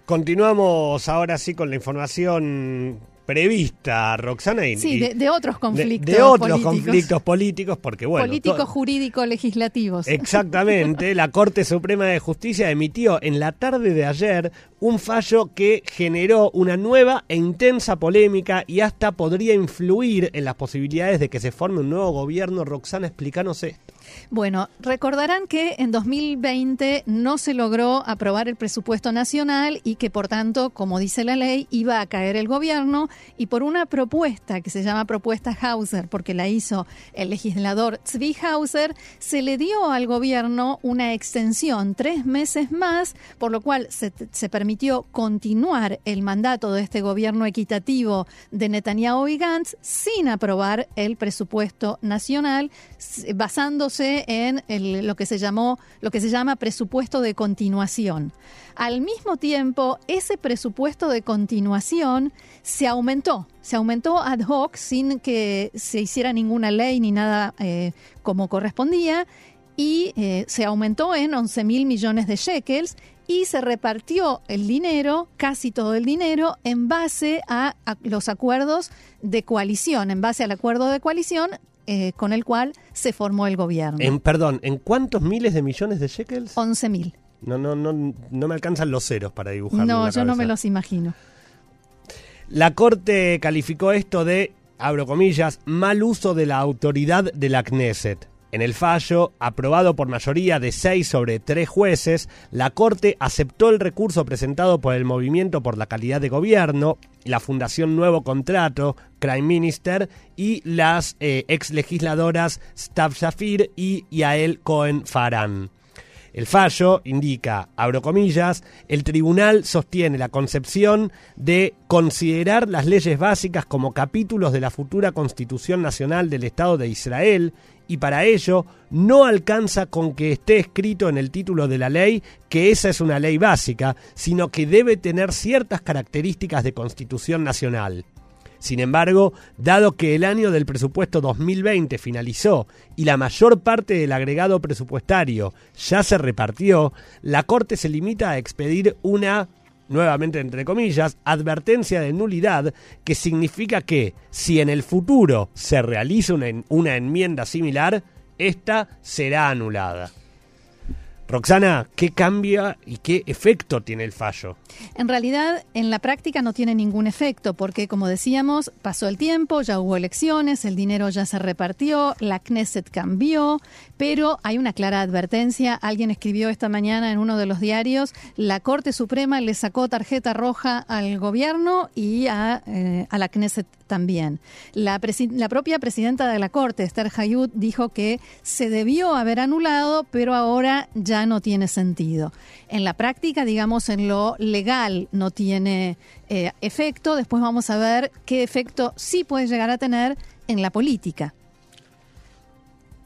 Continuamos 0.08 1.06
ahora 1.10 1.36
sí 1.36 1.52
con 1.52 1.68
la 1.68 1.76
información 1.76 2.98
prevista, 3.26 4.16
Roxana. 4.16 4.66
Y, 4.66 4.78
sí, 4.78 4.98
de, 4.98 5.28
otros 5.28 5.58
conflictos. 5.58 6.16
De, 6.16 6.22
otros 6.22 6.62
conflictos 6.62 7.20
políticos, 7.20 7.76
porque 7.76 8.06
bueno. 8.06 8.26
Políticos, 8.26 8.66
jurídicos, 8.66 9.28
legislativos. 9.28 10.08
Exactamente. 10.08 11.14
la 11.14 11.30
Corte 11.30 11.62
Suprema 11.62 12.06
de 12.06 12.20
Justicia 12.20 12.70
emitió 12.70 13.22
en 13.22 13.38
la 13.38 13.52
tarde 13.52 13.92
de 13.92 14.06
ayer 14.06 14.50
un 14.80 14.98
fallo 14.98 15.50
que 15.54 15.82
generó 15.84 16.50
una 16.54 16.78
nueva 16.78 17.26
e 17.28 17.36
intensa 17.36 17.96
polémica 17.96 18.64
y 18.66 18.80
hasta 18.80 19.12
podría 19.12 19.52
influir 19.52 20.30
en 20.32 20.46
las 20.46 20.54
posibilidades 20.54 21.20
de 21.20 21.28
que 21.28 21.38
se 21.38 21.52
forme 21.52 21.80
un 21.80 21.90
nuevo 21.90 22.12
gobierno. 22.12 22.64
Roxana, 22.64 23.08
explícanos 23.08 23.62
esto. 23.62 23.87
Bueno, 24.30 24.68
recordarán 24.80 25.46
que 25.46 25.76
en 25.78 25.90
2020 25.90 27.04
no 27.06 27.38
se 27.38 27.54
logró 27.54 28.02
aprobar 28.06 28.48
el 28.48 28.56
presupuesto 28.56 29.12
nacional 29.12 29.80
y 29.84 29.96
que 29.96 30.10
por 30.10 30.28
tanto, 30.28 30.70
como 30.70 30.98
dice 30.98 31.24
la 31.24 31.36
ley, 31.36 31.66
iba 31.70 32.00
a 32.00 32.06
caer 32.06 32.36
el 32.36 32.48
gobierno. 32.48 33.08
Y 33.36 33.46
por 33.46 33.62
una 33.62 33.86
propuesta 33.86 34.60
que 34.60 34.70
se 34.70 34.82
llama 34.82 35.04
propuesta 35.04 35.56
Hauser, 35.60 36.08
porque 36.08 36.34
la 36.34 36.48
hizo 36.48 36.86
el 37.12 37.30
legislador 37.30 38.00
Zvi 38.06 38.36
Hauser, 38.42 38.94
se 39.18 39.42
le 39.42 39.58
dio 39.58 39.90
al 39.90 40.06
gobierno 40.06 40.78
una 40.82 41.14
extensión 41.14 41.94
tres 41.94 42.24
meses 42.26 42.70
más, 42.70 43.14
por 43.38 43.50
lo 43.50 43.60
cual 43.60 43.88
se, 43.90 44.10
permitió 44.48 45.04
continuar 45.12 46.00
el 46.04 46.22
mandato 46.22 46.72
de 46.72 46.82
este 46.82 47.00
gobierno 47.00 47.44
equitativo 47.46 48.26
de 48.50 48.68
Netanyahu 48.68 49.28
y 49.28 49.36
Gantz 49.36 49.76
sin 49.80 50.28
aprobar 50.28 50.88
el 50.96 51.16
presupuesto 51.16 51.98
nacional, 52.02 52.70
basándose 53.34 53.97
en 54.00 54.62
lo 55.06 55.16
que 55.16 55.26
se 55.26 55.38
llamó, 55.38 55.78
lo 56.00 56.10
que 56.10 56.20
se 56.20 56.30
llama 56.30 56.56
presupuesto 56.56 57.20
de 57.20 57.34
continuación. 57.34 58.32
Al 58.74 59.00
mismo 59.00 59.36
tiempo, 59.36 59.98
ese 60.06 60.38
presupuesto 60.38 61.08
de 61.08 61.22
continuación 61.22 62.32
se 62.62 62.86
aumentó, 62.86 63.48
se 63.60 63.76
aumentó 63.76 64.18
ad 64.18 64.40
hoc 64.46 64.76
sin 64.76 65.18
que 65.18 65.72
se 65.74 66.00
hiciera 66.00 66.32
ninguna 66.32 66.70
ley 66.70 67.00
ni 67.00 67.10
nada 67.10 67.54
eh, 67.58 67.92
como 68.22 68.48
correspondía 68.48 69.26
y 69.76 70.12
eh, 70.16 70.44
se 70.48 70.64
aumentó 70.64 71.14
en 71.14 71.34
11 71.34 71.64
mil 71.64 71.86
millones 71.86 72.26
de 72.26 72.36
shekels 72.36 72.96
y 73.28 73.44
se 73.44 73.60
repartió 73.60 74.40
el 74.48 74.66
dinero, 74.66 75.28
casi 75.36 75.70
todo 75.70 75.94
el 75.94 76.04
dinero, 76.04 76.56
en 76.64 76.88
base 76.88 77.42
a, 77.46 77.76
los 78.02 78.28
acuerdos 78.28 78.90
de 79.22 79.44
coalición, 79.44 80.10
en 80.10 80.20
base 80.20 80.44
al 80.44 80.50
acuerdo 80.50 80.90
de 80.90 80.98
coalición 80.98 81.50
eh, 81.90 82.12
con 82.16 82.34
el 82.34 82.44
cual 82.44 82.74
se 82.92 83.14
formó 83.14 83.46
el 83.46 83.56
gobierno. 83.56 83.98
En, 84.00 84.20
perdón, 84.20 84.60
¿en 84.62 84.76
cuántos 84.76 85.22
miles 85.22 85.54
de 85.54 85.62
millones 85.62 86.00
de 86.00 86.08
shekels? 86.08 86.52
11 86.54 86.88
mil. 86.90 87.14
No, 87.40 87.56
no, 87.56 87.74
no, 87.74 88.12
no 88.30 88.48
me 88.48 88.54
alcanzan 88.54 88.90
los 88.90 89.06
ceros 89.06 89.32
para 89.32 89.52
dibujar. 89.52 89.86
No, 89.86 90.10
yo 90.10 90.22
no 90.26 90.36
me 90.36 90.44
los 90.44 90.66
imagino. 90.66 91.14
La 92.50 92.74
Corte 92.74 93.38
calificó 93.40 93.92
esto 93.92 94.26
de, 94.26 94.52
abro 94.76 95.06
comillas, 95.06 95.60
mal 95.64 96.02
uso 96.02 96.34
de 96.34 96.44
la 96.44 96.58
autoridad 96.58 97.32
de 97.32 97.48
la 97.48 97.62
Knesset. 97.62 98.28
En 98.50 98.62
el 98.62 98.72
fallo, 98.72 99.32
aprobado 99.40 99.94
por 99.94 100.08
mayoría 100.08 100.58
de 100.58 100.72
seis 100.72 101.08
sobre 101.08 101.38
tres 101.38 101.68
jueces, 101.68 102.30
la 102.50 102.70
Corte 102.70 103.16
aceptó 103.20 103.68
el 103.68 103.78
recurso 103.78 104.24
presentado 104.24 104.80
por 104.80 104.94
el 104.94 105.04
Movimiento 105.04 105.62
por 105.62 105.76
la 105.76 105.84
Calidad 105.84 106.22
de 106.22 106.30
Gobierno, 106.30 106.96
la 107.24 107.40
Fundación 107.40 107.94
Nuevo 107.94 108.22
Contrato, 108.24 108.96
Crime 109.18 109.42
Minister 109.42 110.08
y 110.34 110.62
las 110.64 111.16
eh, 111.20 111.44
ex 111.48 111.70
Stav 112.76 113.12
Shafir 113.12 113.70
y 113.76 114.06
Yael 114.10 114.60
Cohen 114.60 115.04
Farhan. 115.04 115.70
El 116.32 116.46
fallo 116.46 117.00
indica, 117.04 117.68
abro 117.76 118.00
comillas, 118.00 118.62
el 118.86 119.02
tribunal 119.02 119.64
sostiene 119.64 120.18
la 120.18 120.28
concepción 120.28 121.10
de 121.36 121.74
considerar 121.86 122.68
las 122.68 122.86
leyes 122.86 123.18
básicas 123.18 123.66
como 123.66 123.92
capítulos 123.92 124.52
de 124.52 124.60
la 124.60 124.70
futura 124.70 125.12
Constitución 125.12 125.82
Nacional 125.82 126.30
del 126.30 126.44
Estado 126.44 126.78
de 126.78 126.88
Israel 126.88 127.54
y 127.88 127.96
para 127.96 128.24
ello 128.24 128.66
no 128.90 129.24
alcanza 129.24 129.86
con 129.86 130.14
que 130.14 130.32
esté 130.32 130.58
escrito 130.58 131.08
en 131.08 131.18
el 131.18 131.30
título 131.30 131.66
de 131.66 131.78
la 131.78 131.88
ley 131.88 132.22
que 132.48 132.70
esa 132.70 132.90
es 132.90 133.00
una 133.00 133.18
ley 133.18 133.38
básica, 133.38 133.96
sino 134.14 134.48
que 134.48 134.66
debe 134.66 134.96
tener 134.96 135.32
ciertas 135.32 135.80
características 135.80 136.62
de 136.62 136.74
Constitución 136.74 137.42
Nacional. 137.42 138.04
Sin 138.58 138.80
embargo, 138.80 139.32
dado 139.56 139.92
que 139.92 140.16
el 140.16 140.24
año 140.24 140.50
del 140.50 140.66
presupuesto 140.66 141.20
2020 141.20 141.96
finalizó 141.96 142.66
y 142.96 143.04
la 143.04 143.16
mayor 143.16 143.60
parte 143.60 143.94
del 143.94 144.12
agregado 144.12 144.60
presupuestario 144.60 145.54
ya 145.76 146.02
se 146.02 146.18
repartió, 146.18 146.92
la 147.22 147.44
Corte 147.44 147.76
se 147.76 147.88
limita 147.88 148.30
a 148.30 148.38
expedir 148.38 148.96
una 149.02 149.48
nuevamente 149.88 150.40
entre 150.40 150.64
comillas, 150.64 151.18
advertencia 151.24 152.00
de 152.00 152.12
nulidad, 152.12 152.72
que 153.04 153.14
significa 153.14 153.80
que 153.80 154.14
si 154.30 154.60
en 154.60 154.68
el 154.68 154.82
futuro 154.82 155.50
se 155.54 155.82
realiza 155.82 156.34
una, 156.34 156.46
una 156.68 156.96
enmienda 156.96 157.46
similar, 157.46 158.02
esta 158.38 158.88
será 159.02 159.50
anulada. 159.50 160.10
Roxana, 161.28 161.86
¿qué 161.94 162.10
cambia 162.10 162.78
y 162.86 162.96
qué 162.96 163.22
efecto 163.26 163.82
tiene 163.82 164.02
el 164.04 164.12
fallo? 164.12 164.56
En 164.94 165.08
realidad, 165.08 165.62
en 165.74 165.90
la 165.90 165.98
práctica 165.98 166.40
no 166.40 166.54
tiene 166.54 166.74
ningún 166.74 167.06
efecto, 167.06 167.52
porque 167.52 167.86
como 167.86 168.08
decíamos, 168.08 168.72
pasó 168.80 169.08
el 169.08 169.18
tiempo, 169.18 169.60
ya 169.60 169.78
hubo 169.78 169.96
elecciones, 169.96 170.64
el 170.64 170.74
dinero 170.74 171.10
ya 171.10 171.26
se 171.26 171.38
repartió, 171.38 172.14
la 172.20 172.38
Knesset 172.38 172.88
cambió, 172.88 173.60
pero 173.98 174.38
hay 174.42 174.56
una 174.56 174.72
clara 174.72 175.02
advertencia. 175.02 175.74
Alguien 175.74 176.10
escribió 176.10 176.48
esta 176.48 176.70
mañana 176.70 177.12
en 177.12 177.18
uno 177.18 177.36
de 177.36 177.44
los 177.44 177.60
diarios, 177.60 178.14
la 178.36 178.60
Corte 178.60 178.94
Suprema 178.94 179.42
le 179.42 179.52
sacó 179.52 179.86
tarjeta 179.88 180.32
roja 180.32 180.78
al 180.78 181.18
gobierno 181.18 181.90
y 181.94 182.28
a, 182.28 182.62
eh, 182.66 183.06
la 183.10 183.28
Knesset 183.28 183.66
también. 183.88 184.38
La, 184.74 185.00
propia 185.00 185.80
presidenta 185.80 186.30
de 186.30 186.38
la 186.38 186.48
Corte, 186.48 186.84
Esther 186.84 187.10
Hayut, 187.16 187.50
dijo 187.54 187.88
que 187.88 188.20
se 188.42 188.70
debió 188.70 189.16
haber 189.16 189.40
anulado, 189.40 190.04
pero 190.04 190.34
ahora 190.34 190.88
ya 190.94 191.26
no 191.26 191.40
tiene 191.40 191.66
sentido. 191.66 192.32
En 192.68 192.84
la 192.84 192.94
práctica, 192.94 193.44
digamos, 193.44 193.88
en 193.88 194.06
lo 194.06 194.36
legal 194.38 195.08
no 195.10 195.32
tiene 195.32 195.96
eh, 196.28 196.52
efecto. 196.60 197.16
Después 197.16 197.42
vamos 197.42 197.70
a 197.70 197.78
ver 197.78 198.12
qué 198.24 198.44
efecto 198.44 198.92
sí 198.94 199.24
puede 199.24 199.48
llegar 199.48 199.70
a 199.70 199.78
tener 199.78 200.16
en 200.46 200.62
la 200.62 200.70
política. 200.70 201.34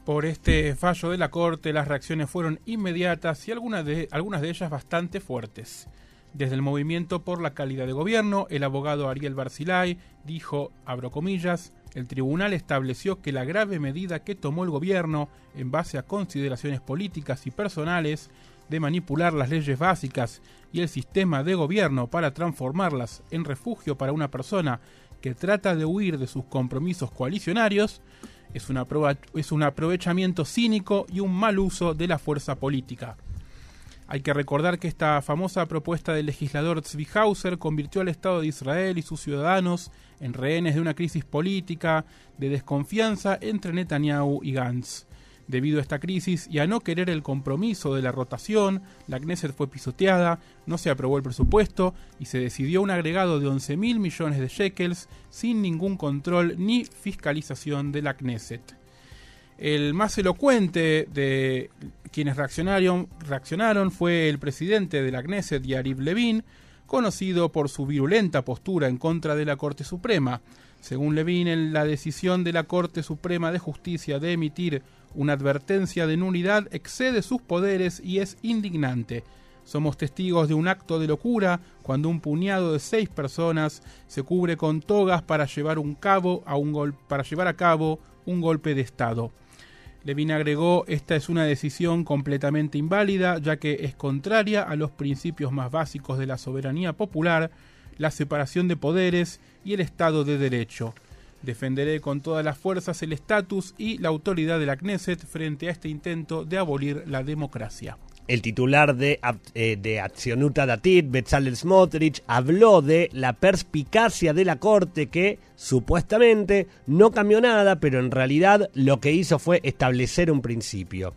Por 0.05 0.25
este 0.25 0.75
fallo 0.75 1.11
de 1.11 1.17
la 1.17 1.31
Corte, 1.31 1.71
las 1.71 1.87
reacciones 1.87 2.29
fueron 2.29 2.59
inmediatas 2.65 3.47
y 3.47 3.51
algunas 3.53 3.85
de 3.85 4.09
ellas 4.49 4.69
bastante 4.69 5.21
fuertes. 5.21 5.87
Desde 6.33 6.55
el 6.55 6.63
Movimiento 6.63 7.23
por 7.23 7.41
la 7.41 7.53
Calidad 7.53 7.85
de 7.85 7.93
Gobierno, 7.93 8.47
el 8.49 8.63
abogado 8.63 9.07
Ariel 9.07 9.35
Barcilay 9.35 9.99
dijo, 10.25 10.71
abro 10.83 11.11
comillas, 11.11 11.73
el 11.93 12.07
tribunal 12.07 12.53
estableció 12.53 13.21
que 13.21 13.31
la 13.31 13.45
grave 13.45 13.79
medida 13.79 14.23
que 14.23 14.33
tomó 14.33 14.63
el 14.63 14.71
gobierno, 14.71 15.29
en 15.55 15.69
base 15.69 15.99
a 15.99 16.03
consideraciones 16.03 16.81
políticas 16.81 17.45
y 17.45 17.51
personales, 17.51 18.31
de 18.67 18.79
manipular 18.79 19.33
las 19.33 19.49
leyes 19.49 19.77
básicas 19.77 20.41
y 20.71 20.81
el 20.81 20.89
sistema 20.89 21.43
de 21.43 21.53
gobierno 21.53 22.07
para 22.07 22.33
transformarlas 22.33 23.21
en 23.29 23.45
refugio 23.45 23.95
para 23.95 24.11
una 24.11 24.31
persona 24.31 24.79
que 25.21 25.35
trata 25.35 25.75
de 25.75 25.85
huir 25.85 26.17
de 26.17 26.25
sus 26.25 26.45
compromisos 26.45 27.11
coalicionarios, 27.11 28.01
es 28.55 28.67
es 29.33 29.51
un 29.51 29.63
aprovechamiento 29.63 30.45
cínico 30.45 31.05
y 31.11 31.19
un 31.19 31.33
mal 31.33 31.59
uso 31.59 31.93
de 31.93 32.07
la 32.07 32.17
fuerza 32.17 32.55
política. 32.55 33.17
Hay 34.07 34.21
que 34.21 34.33
recordar 34.33 34.79
que 34.79 34.87
esta 34.87 35.21
famosa 35.21 35.65
propuesta 35.67 36.13
del 36.13 36.25
legislador 36.25 36.81
Tzvi 36.81 37.07
Hauser 37.13 37.57
convirtió 37.57 38.01
al 38.01 38.09
Estado 38.09 38.41
de 38.41 38.47
Israel 38.47 38.97
y 38.97 39.01
sus 39.01 39.21
ciudadanos 39.21 39.91
en 40.19 40.33
rehenes 40.33 40.75
de 40.75 40.81
una 40.81 40.93
crisis 40.93 41.23
política 41.23 42.05
de 42.37 42.49
desconfianza 42.49 43.37
entre 43.41 43.73
Netanyahu 43.73 44.41
y 44.43 44.51
Gantz. 44.53 45.05
Debido 45.47 45.79
a 45.79 45.81
esta 45.81 45.99
crisis 45.99 46.47
y 46.49 46.59
a 46.59 46.67
no 46.67 46.79
querer 46.79 47.09
el 47.09 47.21
compromiso 47.21 47.95
de 47.95 48.01
la 48.01 48.13
rotación, 48.13 48.81
la 49.07 49.19
Knesset 49.19 49.53
fue 49.53 49.67
pisoteada, 49.67 50.39
no 50.65 50.77
se 50.77 50.89
aprobó 50.89 51.17
el 51.17 51.23
presupuesto 51.23 51.93
y 52.19 52.25
se 52.25 52.39
decidió 52.39 52.81
un 52.81 52.91
agregado 52.91 53.39
de 53.39 53.47
11 53.47 53.75
mil 53.75 53.99
millones 53.99 54.39
de 54.39 54.47
shekels 54.47 55.09
sin 55.29 55.61
ningún 55.61 55.97
control 55.97 56.55
ni 56.57 56.85
fiscalización 56.85 57.91
de 57.91 58.01
la 58.01 58.13
Knesset. 58.13 58.77
El 59.57 59.93
más 59.93 60.17
elocuente 60.17 61.07
de 61.13 61.69
quienes 62.13 62.37
reaccionaron, 62.37 63.91
fue 63.91 64.29
el 64.29 64.37
presidente 64.37 65.01
de 65.01 65.11
la 65.11 65.23
Knesset, 65.23 65.63
Yariv 65.63 65.99
Levin, 65.99 66.43
conocido 66.85 67.51
por 67.51 67.69
su 67.69 67.87
virulenta 67.87 68.45
postura 68.45 68.87
en 68.87 68.97
contra 68.97 69.35
de 69.35 69.45
la 69.45 69.57
Corte 69.57 69.83
Suprema. 69.83 70.41
Según 70.79 71.15
Levin, 71.15 71.47
en 71.47 71.73
la 71.73 71.85
decisión 71.85 72.43
de 72.43 72.53
la 72.53 72.65
Corte 72.65 73.01
Suprema 73.01 73.51
de 73.51 73.57
Justicia 73.57 74.19
de 74.19 74.33
emitir 74.33 74.83
una 75.15 75.33
advertencia 75.33 76.05
de 76.05 76.15
nulidad 76.15 76.67
excede 76.71 77.23
sus 77.23 77.41
poderes 77.41 77.99
y 77.99 78.19
es 78.19 78.37
indignante. 78.43 79.23
Somos 79.63 79.97
testigos 79.97 80.47
de 80.47 80.53
un 80.53 80.67
acto 80.67 80.99
de 80.99 81.07
locura 81.07 81.61
cuando 81.81 82.09
un 82.09 82.19
puñado 82.19 82.73
de 82.73 82.79
seis 82.79 83.09
personas 83.09 83.81
se 84.07 84.21
cubre 84.21 84.55
con 84.55 84.81
togas 84.81 85.23
para 85.23 85.45
llevar, 85.45 85.79
un 85.79 85.97
para 87.07 87.23
llevar 87.23 87.47
a 87.47 87.55
cabo 87.55 87.99
un 88.25 88.39
golpe 88.39 88.75
de 88.75 88.81
Estado. 88.81 89.31
Levin 90.03 90.31
agregó, 90.31 90.83
esta 90.87 91.15
es 91.15 91.29
una 91.29 91.45
decisión 91.45 92.03
completamente 92.03 92.77
inválida, 92.77 93.37
ya 93.37 93.57
que 93.57 93.85
es 93.85 93.95
contraria 93.95 94.61
a 94.61 94.75
los 94.75 94.91
principios 94.91 95.53
más 95.53 95.71
básicos 95.71 96.19
de 96.19 96.27
la 96.27 96.37
soberanía 96.37 96.91
popular, 96.91 97.51
la 97.97 98.11
separación 98.11 98.67
de 98.67 98.75
poderes 98.75 99.39
y 99.63 99.73
el 99.73 99.79
Estado 99.79 100.25
de 100.25 100.37
Derecho. 100.37 100.93
Defenderé 101.41 102.01
con 102.01 102.21
todas 102.21 102.43
las 102.43 102.57
fuerzas 102.57 103.01
el 103.01 103.13
estatus 103.13 103.75
y 103.77 103.97
la 103.97 104.09
autoridad 104.09 104.59
de 104.59 104.65
la 104.65 104.75
Knesset 104.75 105.25
frente 105.25 105.67
a 105.67 105.71
este 105.71 105.87
intento 105.87 106.43
de 106.43 106.57
abolir 106.57 107.03
la 107.07 107.23
democracia. 107.23 107.97
El 108.27 108.41
titular 108.41 108.95
de, 108.95 109.19
eh, 109.53 109.77
de 109.79 109.99
Accionuta 109.99 110.65
Datit, 110.65 111.11
Bezalel 111.11 111.57
Smotrich, 111.57 112.23
habló 112.25 112.81
de 112.81 113.09
la 113.11 113.33
perspicacia 113.33 114.33
de 114.33 114.45
la 114.45 114.59
Corte 114.59 115.07
que 115.07 115.39
supuestamente 115.55 116.67
no 116.87 117.11
cambió 117.11 117.41
nada, 117.41 117.81
pero 117.81 117.99
en 117.99 118.11
realidad 118.11 118.69
lo 118.73 119.01
que 119.01 119.11
hizo 119.11 119.39
fue 119.39 119.59
establecer 119.63 120.31
un 120.31 120.41
principio. 120.41 121.13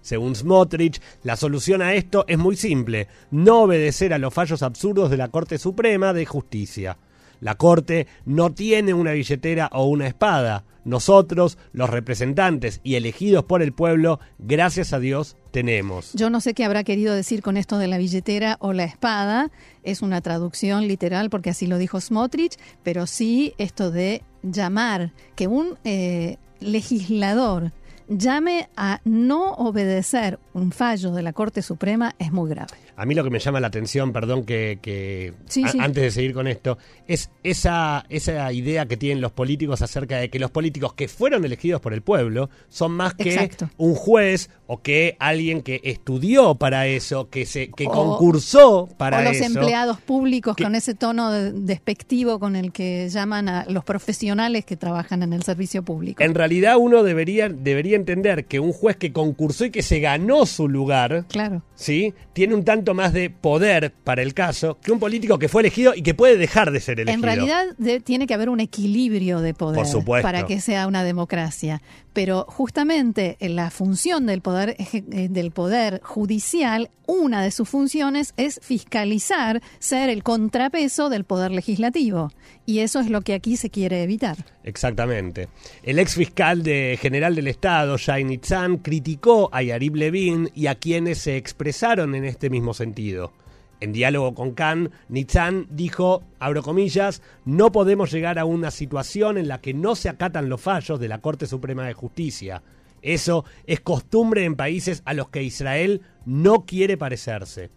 Según 0.00 0.34
Smotrich, 0.34 1.00
la 1.22 1.36
solución 1.36 1.82
a 1.82 1.94
esto 1.94 2.24
es 2.28 2.38
muy 2.38 2.56
simple, 2.56 3.08
no 3.30 3.62
obedecer 3.62 4.12
a 4.12 4.18
los 4.18 4.34
fallos 4.34 4.62
absurdos 4.62 5.10
de 5.10 5.16
la 5.16 5.28
Corte 5.28 5.58
Suprema 5.58 6.12
de 6.12 6.26
Justicia. 6.26 6.96
La 7.40 7.56
Corte 7.56 8.06
no 8.24 8.52
tiene 8.52 8.94
una 8.94 9.12
billetera 9.12 9.68
o 9.72 9.86
una 9.86 10.06
espada. 10.06 10.64
Nosotros, 10.84 11.58
los 11.72 11.90
representantes 11.90 12.80
y 12.82 12.94
elegidos 12.94 13.44
por 13.44 13.62
el 13.62 13.72
pueblo, 13.72 14.20
gracias 14.38 14.92
a 14.92 14.98
Dios, 14.98 15.36
tenemos. 15.50 16.12
Yo 16.14 16.30
no 16.30 16.40
sé 16.40 16.54
qué 16.54 16.64
habrá 16.64 16.82
querido 16.82 17.14
decir 17.14 17.42
con 17.42 17.56
esto 17.56 17.78
de 17.78 17.88
la 17.88 17.98
billetera 17.98 18.56
o 18.60 18.72
la 18.72 18.84
espada. 18.84 19.50
Es 19.82 20.00
una 20.00 20.20
traducción 20.22 20.88
literal 20.88 21.28
porque 21.28 21.50
así 21.50 21.66
lo 21.66 21.78
dijo 21.78 22.00
Smotrich, 22.00 22.56
pero 22.82 23.06
sí 23.06 23.52
esto 23.58 23.90
de 23.90 24.22
llamar 24.42 25.12
que 25.36 25.46
un 25.46 25.78
eh, 25.84 26.38
legislador 26.60 27.72
llame 28.08 28.68
a 28.76 29.00
no 29.04 29.52
obedecer 29.52 30.38
un 30.54 30.72
fallo 30.72 31.12
de 31.12 31.22
la 31.22 31.32
Corte 31.32 31.62
Suprema 31.62 32.14
es 32.18 32.32
muy 32.32 32.50
grave. 32.50 32.72
A 32.96 33.06
mí 33.06 33.14
lo 33.14 33.22
que 33.22 33.30
me 33.30 33.38
llama 33.38 33.60
la 33.60 33.68
atención, 33.68 34.12
perdón 34.12 34.44
que, 34.44 35.32
antes 35.78 36.02
de 36.02 36.10
seguir 36.10 36.34
con 36.34 36.48
esto, 36.48 36.78
es 37.06 37.30
esa, 37.44 38.04
esa 38.08 38.52
idea 38.52 38.86
que 38.86 38.96
tienen 38.96 39.20
los 39.20 39.30
políticos 39.30 39.82
acerca 39.82 40.16
de 40.16 40.30
que 40.30 40.38
los 40.38 40.50
políticos 40.50 40.94
que 40.94 41.06
fueron 41.06 41.44
elegidos 41.44 41.80
por 41.80 41.94
el 41.94 42.02
pueblo 42.02 42.50
son 42.68 42.92
más 42.92 43.14
que 43.14 43.50
un 43.76 43.94
juez 43.94 44.50
o 44.66 44.82
que 44.82 45.16
alguien 45.20 45.62
que 45.62 45.80
estudió 45.84 46.56
para 46.56 46.86
eso, 46.86 47.28
que 47.30 47.46
se 47.46 47.70
que 47.70 47.84
concursó 47.84 48.88
para 48.98 49.22
eso. 49.22 49.30
O 49.30 49.32
los 49.32 49.56
empleados 49.56 50.00
públicos 50.00 50.56
con 50.56 50.74
ese 50.74 50.94
tono 50.94 51.30
despectivo 51.30 52.40
con 52.40 52.56
el 52.56 52.72
que 52.72 53.08
llaman 53.08 53.48
a 53.48 53.64
los 53.68 53.84
profesionales 53.84 54.64
que 54.64 54.76
trabajan 54.76 55.22
en 55.22 55.32
el 55.32 55.42
servicio 55.42 55.82
público. 55.82 56.22
En 56.22 56.34
realidad 56.34 56.76
uno 56.78 57.02
debería, 57.02 57.48
debería 57.48 57.97
entender 57.98 58.46
que 58.46 58.60
un 58.60 58.72
juez 58.72 58.96
que 58.96 59.12
concursó 59.12 59.66
y 59.66 59.70
que 59.70 59.82
se 59.82 60.00
ganó 60.00 60.46
su 60.46 60.68
lugar, 60.68 61.26
claro. 61.28 61.62
¿sí? 61.74 62.14
tiene 62.32 62.54
un 62.54 62.64
tanto 62.64 62.94
más 62.94 63.12
de 63.12 63.30
poder 63.30 63.92
para 64.04 64.22
el 64.22 64.32
caso 64.32 64.78
que 64.80 64.92
un 64.92 64.98
político 64.98 65.38
que 65.38 65.48
fue 65.48 65.62
elegido 65.62 65.94
y 65.94 66.02
que 66.02 66.14
puede 66.14 66.36
dejar 66.36 66.70
de 66.70 66.80
ser 66.80 67.00
elegido. 67.00 67.14
En 67.14 67.22
realidad 67.22 67.64
tiene 68.04 68.26
que 68.26 68.34
haber 68.34 68.48
un 68.48 68.60
equilibrio 68.60 69.40
de 69.40 69.54
poder 69.54 69.84
para 70.22 70.46
que 70.46 70.60
sea 70.60 70.86
una 70.86 71.04
democracia. 71.04 71.82
Pero 72.12 72.46
justamente 72.48 73.36
la 73.40 73.70
función 73.70 74.26
del 74.26 74.40
poder, 74.40 74.76
eh, 74.78 75.28
del 75.28 75.50
poder 75.52 76.00
judicial, 76.02 76.90
una 77.06 77.42
de 77.42 77.50
sus 77.50 77.68
funciones 77.68 78.34
es 78.36 78.60
fiscalizar, 78.62 79.62
ser 79.78 80.10
el 80.10 80.22
contrapeso 80.22 81.10
del 81.10 81.24
poder 81.24 81.52
legislativo. 81.52 82.32
Y 82.66 82.80
eso 82.80 83.00
es 83.00 83.08
lo 83.08 83.22
que 83.22 83.34
aquí 83.34 83.56
se 83.56 83.70
quiere 83.70 84.02
evitar. 84.02 84.36
Exactamente. 84.68 85.48
El 85.82 85.98
ex 85.98 86.14
fiscal 86.14 86.62
de, 86.62 86.98
general 87.00 87.34
del 87.34 87.48
Estado, 87.48 87.96
Shai 87.96 88.22
Nitzan, 88.22 88.76
criticó 88.76 89.48
a 89.50 89.62
Yarib 89.62 89.96
Levin 89.96 90.50
y 90.54 90.66
a 90.66 90.74
quienes 90.74 91.16
se 91.16 91.38
expresaron 91.38 92.14
en 92.14 92.26
este 92.26 92.50
mismo 92.50 92.74
sentido. 92.74 93.32
En 93.80 93.94
diálogo 93.94 94.34
con 94.34 94.52
Khan, 94.52 94.90
Nitzan 95.08 95.68
dijo, 95.70 96.22
abro 96.38 96.62
comillas, 96.62 97.22
no 97.46 97.72
podemos 97.72 98.12
llegar 98.12 98.38
a 98.38 98.44
una 98.44 98.70
situación 98.70 99.38
en 99.38 99.48
la 99.48 99.62
que 99.62 99.72
no 99.72 99.96
se 99.96 100.10
acatan 100.10 100.50
los 100.50 100.60
fallos 100.60 101.00
de 101.00 101.08
la 101.08 101.22
Corte 101.22 101.46
Suprema 101.46 101.86
de 101.86 101.94
Justicia. 101.94 102.62
Eso 103.00 103.46
es 103.64 103.80
costumbre 103.80 104.44
en 104.44 104.54
países 104.54 105.00
a 105.06 105.14
los 105.14 105.30
que 105.30 105.42
Israel 105.42 106.02
no 106.26 106.66
quiere 106.66 106.98
parecerse. 106.98 107.70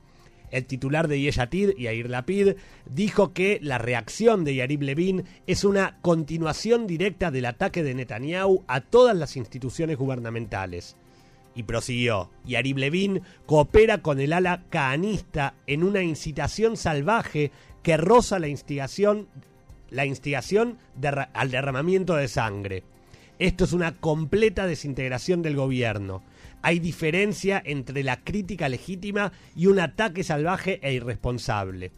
El 0.51 0.65
titular 0.65 1.07
de 1.07 1.19
Yeshatid, 1.19 1.77
Yair 1.77 2.09
Lapid, 2.09 2.55
dijo 2.85 3.33
que 3.33 3.59
la 3.61 3.77
reacción 3.77 4.43
de 4.43 4.55
Yarib 4.55 4.81
Levin 4.81 5.23
es 5.47 5.63
una 5.63 5.97
continuación 6.01 6.87
directa 6.87 7.31
del 7.31 7.45
ataque 7.45 7.83
de 7.83 7.95
Netanyahu 7.95 8.63
a 8.67 8.81
todas 8.81 9.15
las 9.15 9.37
instituciones 9.37 9.97
gubernamentales. 9.97 10.97
Y 11.55 11.63
prosiguió, 11.63 12.29
Yarib 12.45 12.77
Levin 12.77 13.21
coopera 13.45 14.01
con 14.01 14.19
el 14.19 14.33
ala 14.33 14.63
caanista 14.69 15.53
en 15.67 15.83
una 15.83 16.03
incitación 16.03 16.75
salvaje 16.75 17.51
que 17.81 17.97
roza 17.97 18.37
la 18.37 18.47
instigación, 18.47 19.27
la 19.89 20.05
instigación 20.05 20.77
al 21.33 21.51
derramamiento 21.51 22.15
de 22.15 22.27
sangre. 22.27 22.83
Esto 23.39 23.63
es 23.63 23.73
una 23.73 23.93
completa 23.93 24.67
desintegración 24.67 25.41
del 25.41 25.55
gobierno 25.55 26.21
hay 26.61 26.79
diferencia 26.79 27.61
entre 27.65 28.03
la 28.03 28.23
crítica 28.23 28.69
legítima 28.69 29.31
y 29.55 29.67
un 29.67 29.79
ataque 29.79 30.23
salvaje 30.23 30.79
e 30.83 30.93
irresponsable. 30.93 31.91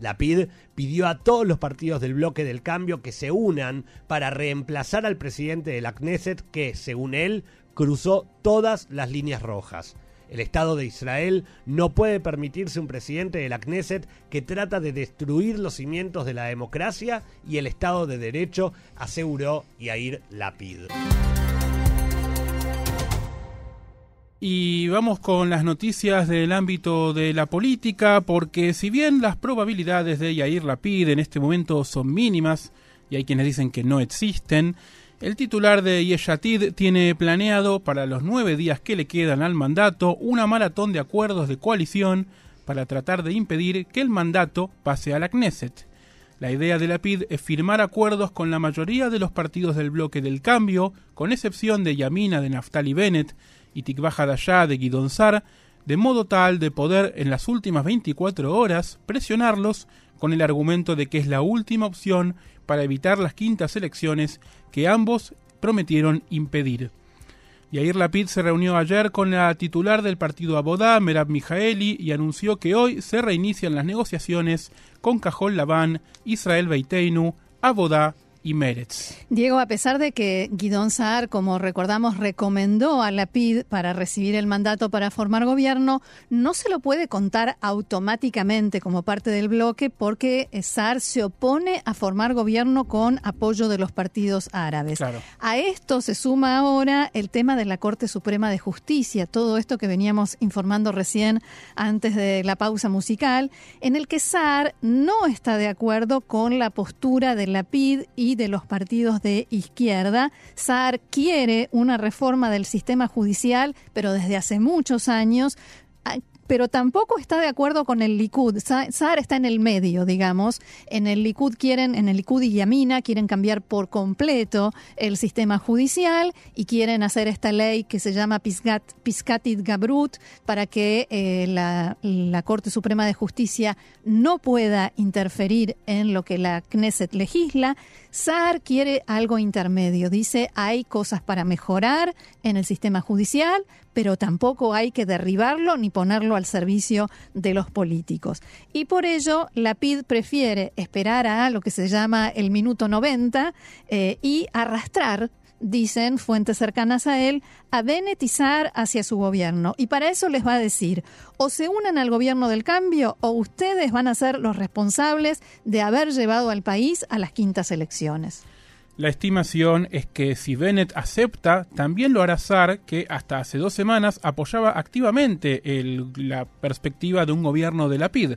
La 0.00 0.18
PID 0.18 0.48
pidió 0.74 1.06
a 1.06 1.18
todos 1.18 1.46
los 1.46 1.58
partidos 1.58 2.00
del 2.00 2.14
bloque 2.14 2.44
del 2.44 2.62
cambio 2.62 3.02
que 3.02 3.12
se 3.12 3.30
unan 3.30 3.84
para 4.08 4.30
reemplazar 4.30 5.06
al 5.06 5.16
presidente 5.16 5.70
de 5.70 5.80
la 5.80 5.94
Knesset 5.94 6.42
que, 6.50 6.74
según 6.74 7.14
él, 7.14 7.44
cruzó 7.74 8.26
todas 8.42 8.88
las 8.90 9.10
líneas 9.10 9.42
rojas. 9.42 9.96
El 10.28 10.40
Estado 10.40 10.76
de 10.76 10.86
Israel 10.86 11.44
no 11.66 11.94
puede 11.94 12.18
permitirse 12.18 12.80
un 12.80 12.86
presidente 12.86 13.38
de 13.38 13.48
la 13.48 13.60
Knesset 13.60 14.08
que 14.30 14.42
trata 14.42 14.80
de 14.80 14.92
destruir 14.92 15.58
los 15.58 15.74
cimientos 15.74 16.24
de 16.24 16.34
la 16.34 16.46
democracia 16.46 17.22
y 17.46 17.58
el 17.58 17.66
Estado 17.66 18.06
de 18.06 18.18
Derecho, 18.18 18.72
aseguró 18.96 19.64
Yair 19.78 20.22
Lapid. 20.30 20.86
Y 24.44 24.88
vamos 24.88 25.20
con 25.20 25.50
las 25.50 25.62
noticias 25.62 26.26
del 26.26 26.50
ámbito 26.50 27.12
de 27.12 27.32
la 27.32 27.46
política, 27.46 28.22
porque 28.22 28.74
si 28.74 28.90
bien 28.90 29.20
las 29.20 29.36
probabilidades 29.36 30.18
de 30.18 30.34
Yair 30.34 30.64
Lapid 30.64 31.10
en 31.10 31.20
este 31.20 31.38
momento 31.38 31.84
son 31.84 32.12
mínimas, 32.12 32.72
y 33.08 33.14
hay 33.14 33.24
quienes 33.24 33.46
dicen 33.46 33.70
que 33.70 33.84
no 33.84 34.00
existen, 34.00 34.74
El 35.20 35.36
titular 35.36 35.82
de 35.82 36.04
Yeshatid 36.04 36.72
tiene 36.72 37.14
planeado 37.14 37.78
para 37.78 38.04
los 38.06 38.24
nueve 38.24 38.56
días 38.56 38.80
que 38.80 38.96
le 38.96 39.06
quedan 39.06 39.42
al 39.42 39.54
mandato 39.54 40.16
una 40.16 40.48
maratón 40.48 40.92
de 40.92 40.98
acuerdos 40.98 41.46
de 41.46 41.58
coalición 41.58 42.26
para 42.64 42.84
tratar 42.86 43.22
de 43.22 43.32
impedir 43.32 43.86
que 43.86 44.00
el 44.00 44.08
mandato 44.08 44.70
pase 44.82 45.14
a 45.14 45.20
la 45.20 45.28
Knesset. 45.28 45.86
La 46.40 46.50
idea 46.50 46.80
de 46.80 46.88
la 46.88 46.98
PID 46.98 47.26
es 47.30 47.40
firmar 47.40 47.80
acuerdos 47.80 48.32
con 48.32 48.50
la 48.50 48.58
mayoría 48.58 49.08
de 49.08 49.20
los 49.20 49.30
partidos 49.30 49.76
del 49.76 49.92
bloque 49.92 50.20
del 50.20 50.42
cambio, 50.42 50.92
con 51.14 51.30
excepción 51.30 51.84
de 51.84 51.94
Yamina 51.94 52.40
de 52.40 52.50
Naftali 52.50 52.92
Bennett 52.92 53.36
y 53.74 53.82
Tikvah 53.82 54.14
Hadashah 54.16 54.66
de 54.66 54.76
Guidon 54.76 55.10
Sar, 55.10 55.44
de 55.86 55.96
modo 55.96 56.24
tal 56.24 56.58
de 56.58 56.70
poder 56.70 57.12
en 57.16 57.30
las 57.30 57.48
últimas 57.48 57.84
24 57.84 58.56
horas 58.56 58.98
presionarlos 59.06 59.88
con 60.18 60.32
el 60.32 60.42
argumento 60.42 60.94
de 60.94 61.06
que 61.06 61.18
es 61.18 61.26
la 61.26 61.40
última 61.40 61.86
opción 61.86 62.36
para 62.66 62.84
evitar 62.84 63.18
las 63.18 63.34
quintas 63.34 63.74
elecciones 63.76 64.40
que 64.70 64.86
ambos 64.86 65.34
prometieron 65.60 66.22
impedir. 66.30 66.90
Yair 67.72 67.96
Lapid 67.96 68.26
se 68.26 68.42
reunió 68.42 68.76
ayer 68.76 69.12
con 69.12 69.30
la 69.30 69.54
titular 69.54 70.02
del 70.02 70.18
partido 70.18 70.58
Abodá, 70.58 71.00
Merab 71.00 71.30
Mijaeli, 71.30 71.96
y 71.98 72.12
anunció 72.12 72.58
que 72.58 72.74
hoy 72.74 73.00
se 73.00 73.22
reinician 73.22 73.74
las 73.74 73.86
negociaciones 73.86 74.72
con 75.00 75.18
Cajol 75.18 75.56
Laván, 75.56 76.02
Israel 76.24 76.68
Beiteinu, 76.68 77.34
Abodá 77.62 78.14
y 78.42 78.54
Meretz. 78.54 79.16
Diego, 79.30 79.58
a 79.58 79.66
pesar 79.66 79.98
de 79.98 80.12
que 80.12 80.48
Guidón 80.52 80.90
Saar, 80.90 81.28
como 81.28 81.58
recordamos, 81.58 82.18
recomendó 82.18 83.02
a 83.02 83.10
la 83.10 83.26
PID 83.26 83.64
para 83.64 83.92
recibir 83.92 84.34
el 84.34 84.46
mandato 84.46 84.90
para 84.90 85.10
formar 85.10 85.44
gobierno, 85.44 86.02
no 86.30 86.54
se 86.54 86.68
lo 86.68 86.80
puede 86.80 87.08
contar 87.08 87.56
automáticamente 87.60 88.80
como 88.80 89.02
parte 89.02 89.30
del 89.30 89.48
bloque 89.48 89.90
porque 89.90 90.48
Saar 90.62 91.00
se 91.00 91.24
opone 91.24 91.82
a 91.84 91.94
formar 91.94 92.34
gobierno 92.34 92.84
con 92.84 93.20
apoyo 93.22 93.68
de 93.68 93.78
los 93.78 93.92
partidos 93.92 94.48
árabes. 94.52 95.00
A 95.38 95.58
esto 95.58 96.00
se 96.00 96.14
suma 96.14 96.58
ahora 96.58 97.10
el 97.14 97.30
tema 97.30 97.56
de 97.56 97.64
la 97.64 97.78
Corte 97.78 98.08
Suprema 98.08 98.50
de 98.50 98.58
Justicia, 98.58 99.26
todo 99.26 99.58
esto 99.58 99.78
que 99.78 99.86
veníamos 99.86 100.36
informando 100.40 100.92
recién 100.92 101.40
antes 101.76 102.14
de 102.14 102.42
la 102.44 102.56
pausa 102.56 102.88
musical, 102.88 103.50
en 103.80 103.96
el 103.96 104.08
que 104.08 104.20
Saar 104.20 104.74
no 104.82 105.26
está 105.26 105.56
de 105.56 105.68
acuerdo 105.68 106.20
con 106.20 106.58
la 106.58 106.70
postura 106.70 107.34
de 107.34 107.46
la 107.46 107.62
PID 107.62 108.02
y 108.16 108.31
de 108.34 108.48
los 108.48 108.64
partidos 108.64 109.22
de 109.22 109.46
izquierda. 109.50 110.32
Saar 110.54 111.00
quiere 111.00 111.68
una 111.72 111.96
reforma 111.96 112.50
del 112.50 112.64
sistema 112.64 113.08
judicial, 113.08 113.74
pero 113.92 114.12
desde 114.12 114.36
hace 114.36 114.60
muchos 114.60 115.08
años 115.08 115.56
pero 116.52 116.68
tampoco 116.68 117.18
está 117.18 117.40
de 117.40 117.46
acuerdo 117.46 117.86
con 117.86 118.02
el 118.02 118.18
Likud. 118.18 118.58
Saar 118.58 119.18
está 119.18 119.36
en 119.36 119.46
el 119.46 119.58
medio, 119.58 120.04
digamos. 120.04 120.60
En 120.86 121.06
el 121.06 121.22
Likud 121.22 121.54
quieren, 121.56 121.94
en 121.94 122.10
el 122.10 122.18
Likud 122.18 122.42
y 122.42 122.52
Yamina 122.52 123.00
quieren 123.00 123.26
cambiar 123.26 123.62
por 123.62 123.88
completo 123.88 124.70
el 124.96 125.16
sistema 125.16 125.56
judicial 125.56 126.34
y 126.54 126.66
quieren 126.66 127.02
hacer 127.04 127.26
esta 127.26 127.52
ley 127.52 127.84
que 127.84 127.98
se 127.98 128.12
llama 128.12 128.38
Pisgat, 128.38 128.82
Piscatit 129.02 129.62
Gabrut 129.62 130.18
para 130.44 130.66
que 130.66 131.06
eh, 131.08 131.46
la, 131.48 132.42
Corte 132.44 132.68
Suprema 132.68 133.06
de 133.06 133.14
Justicia 133.14 133.78
no 134.04 134.36
pueda 134.36 134.92
interferir 134.96 135.78
en 135.86 136.12
lo 136.12 136.22
que 136.22 136.36
la 136.36 136.60
Knesset 136.60 137.14
legisla. 137.14 137.78
Saar 138.10 138.60
quiere 138.60 139.04
algo 139.06 139.38
intermedio. 139.38 140.10
Dice 140.10 140.50
hay 140.54 140.84
cosas 140.84 141.22
para 141.22 141.44
mejorar 141.44 142.14
en 142.42 142.58
el 142.58 142.66
sistema 142.66 143.00
judicial, 143.00 143.64
pero 143.94 144.18
tampoco 144.18 144.74
hay 144.74 144.90
que 144.90 145.06
derribarlo 145.06 145.78
ni 145.78 145.88
ponerlo 145.88 146.36
al 146.42 146.46
servicio 146.46 147.08
de 147.34 147.54
los 147.54 147.70
políticos. 147.70 148.42
Y 148.72 148.86
por 148.86 149.06
ello, 149.06 149.46
la 149.54 149.76
PID 149.76 150.02
prefiere 150.02 150.72
esperar 150.74 151.28
a 151.28 151.48
lo 151.50 151.60
que 151.60 151.70
se 151.70 151.86
llama 151.86 152.28
el 152.28 152.50
minuto 152.50 152.88
90 152.88 153.54
eh, 153.88 154.18
y 154.22 154.48
arrastrar 154.52 155.30
dicen 155.60 156.18
fuentes 156.18 156.58
cercanas 156.58 157.06
a 157.06 157.20
él, 157.20 157.44
a 157.70 157.82
benetizar 157.82 158.72
hacia 158.74 159.04
su 159.04 159.16
gobierno. 159.16 159.74
Y 159.78 159.86
para 159.86 160.10
eso 160.10 160.28
les 160.28 160.44
va 160.44 160.54
a 160.54 160.58
decir, 160.58 161.04
o 161.36 161.50
se 161.50 161.68
unan 161.68 161.98
al 161.98 162.10
gobierno 162.10 162.48
del 162.48 162.64
cambio 162.64 163.16
o 163.20 163.30
ustedes 163.30 163.92
van 163.92 164.08
a 164.08 164.14
ser 164.16 164.40
los 164.40 164.56
responsables 164.56 165.40
de 165.64 165.80
haber 165.80 166.10
llevado 166.10 166.50
al 166.50 166.62
país 166.62 167.06
a 167.10 167.18
las 167.18 167.30
quintas 167.30 167.70
elecciones. 167.70 168.42
La 168.98 169.08
estimación 169.08 169.88
es 169.90 170.04
que 170.04 170.36
si 170.36 170.54
Bennett 170.54 170.92
acepta, 170.94 171.66
también 171.74 172.12
lo 172.12 172.20
hará 172.20 172.36
Sar, 172.36 172.80
que 172.80 173.06
hasta 173.08 173.38
hace 173.38 173.56
dos 173.56 173.72
semanas 173.72 174.20
apoyaba 174.22 174.78
activamente 174.78 175.62
la 176.16 176.44
perspectiva 176.44 177.24
de 177.24 177.32
un 177.32 177.42
gobierno 177.42 177.88
de 177.88 177.98
la 177.98 178.10
PID. 178.12 178.34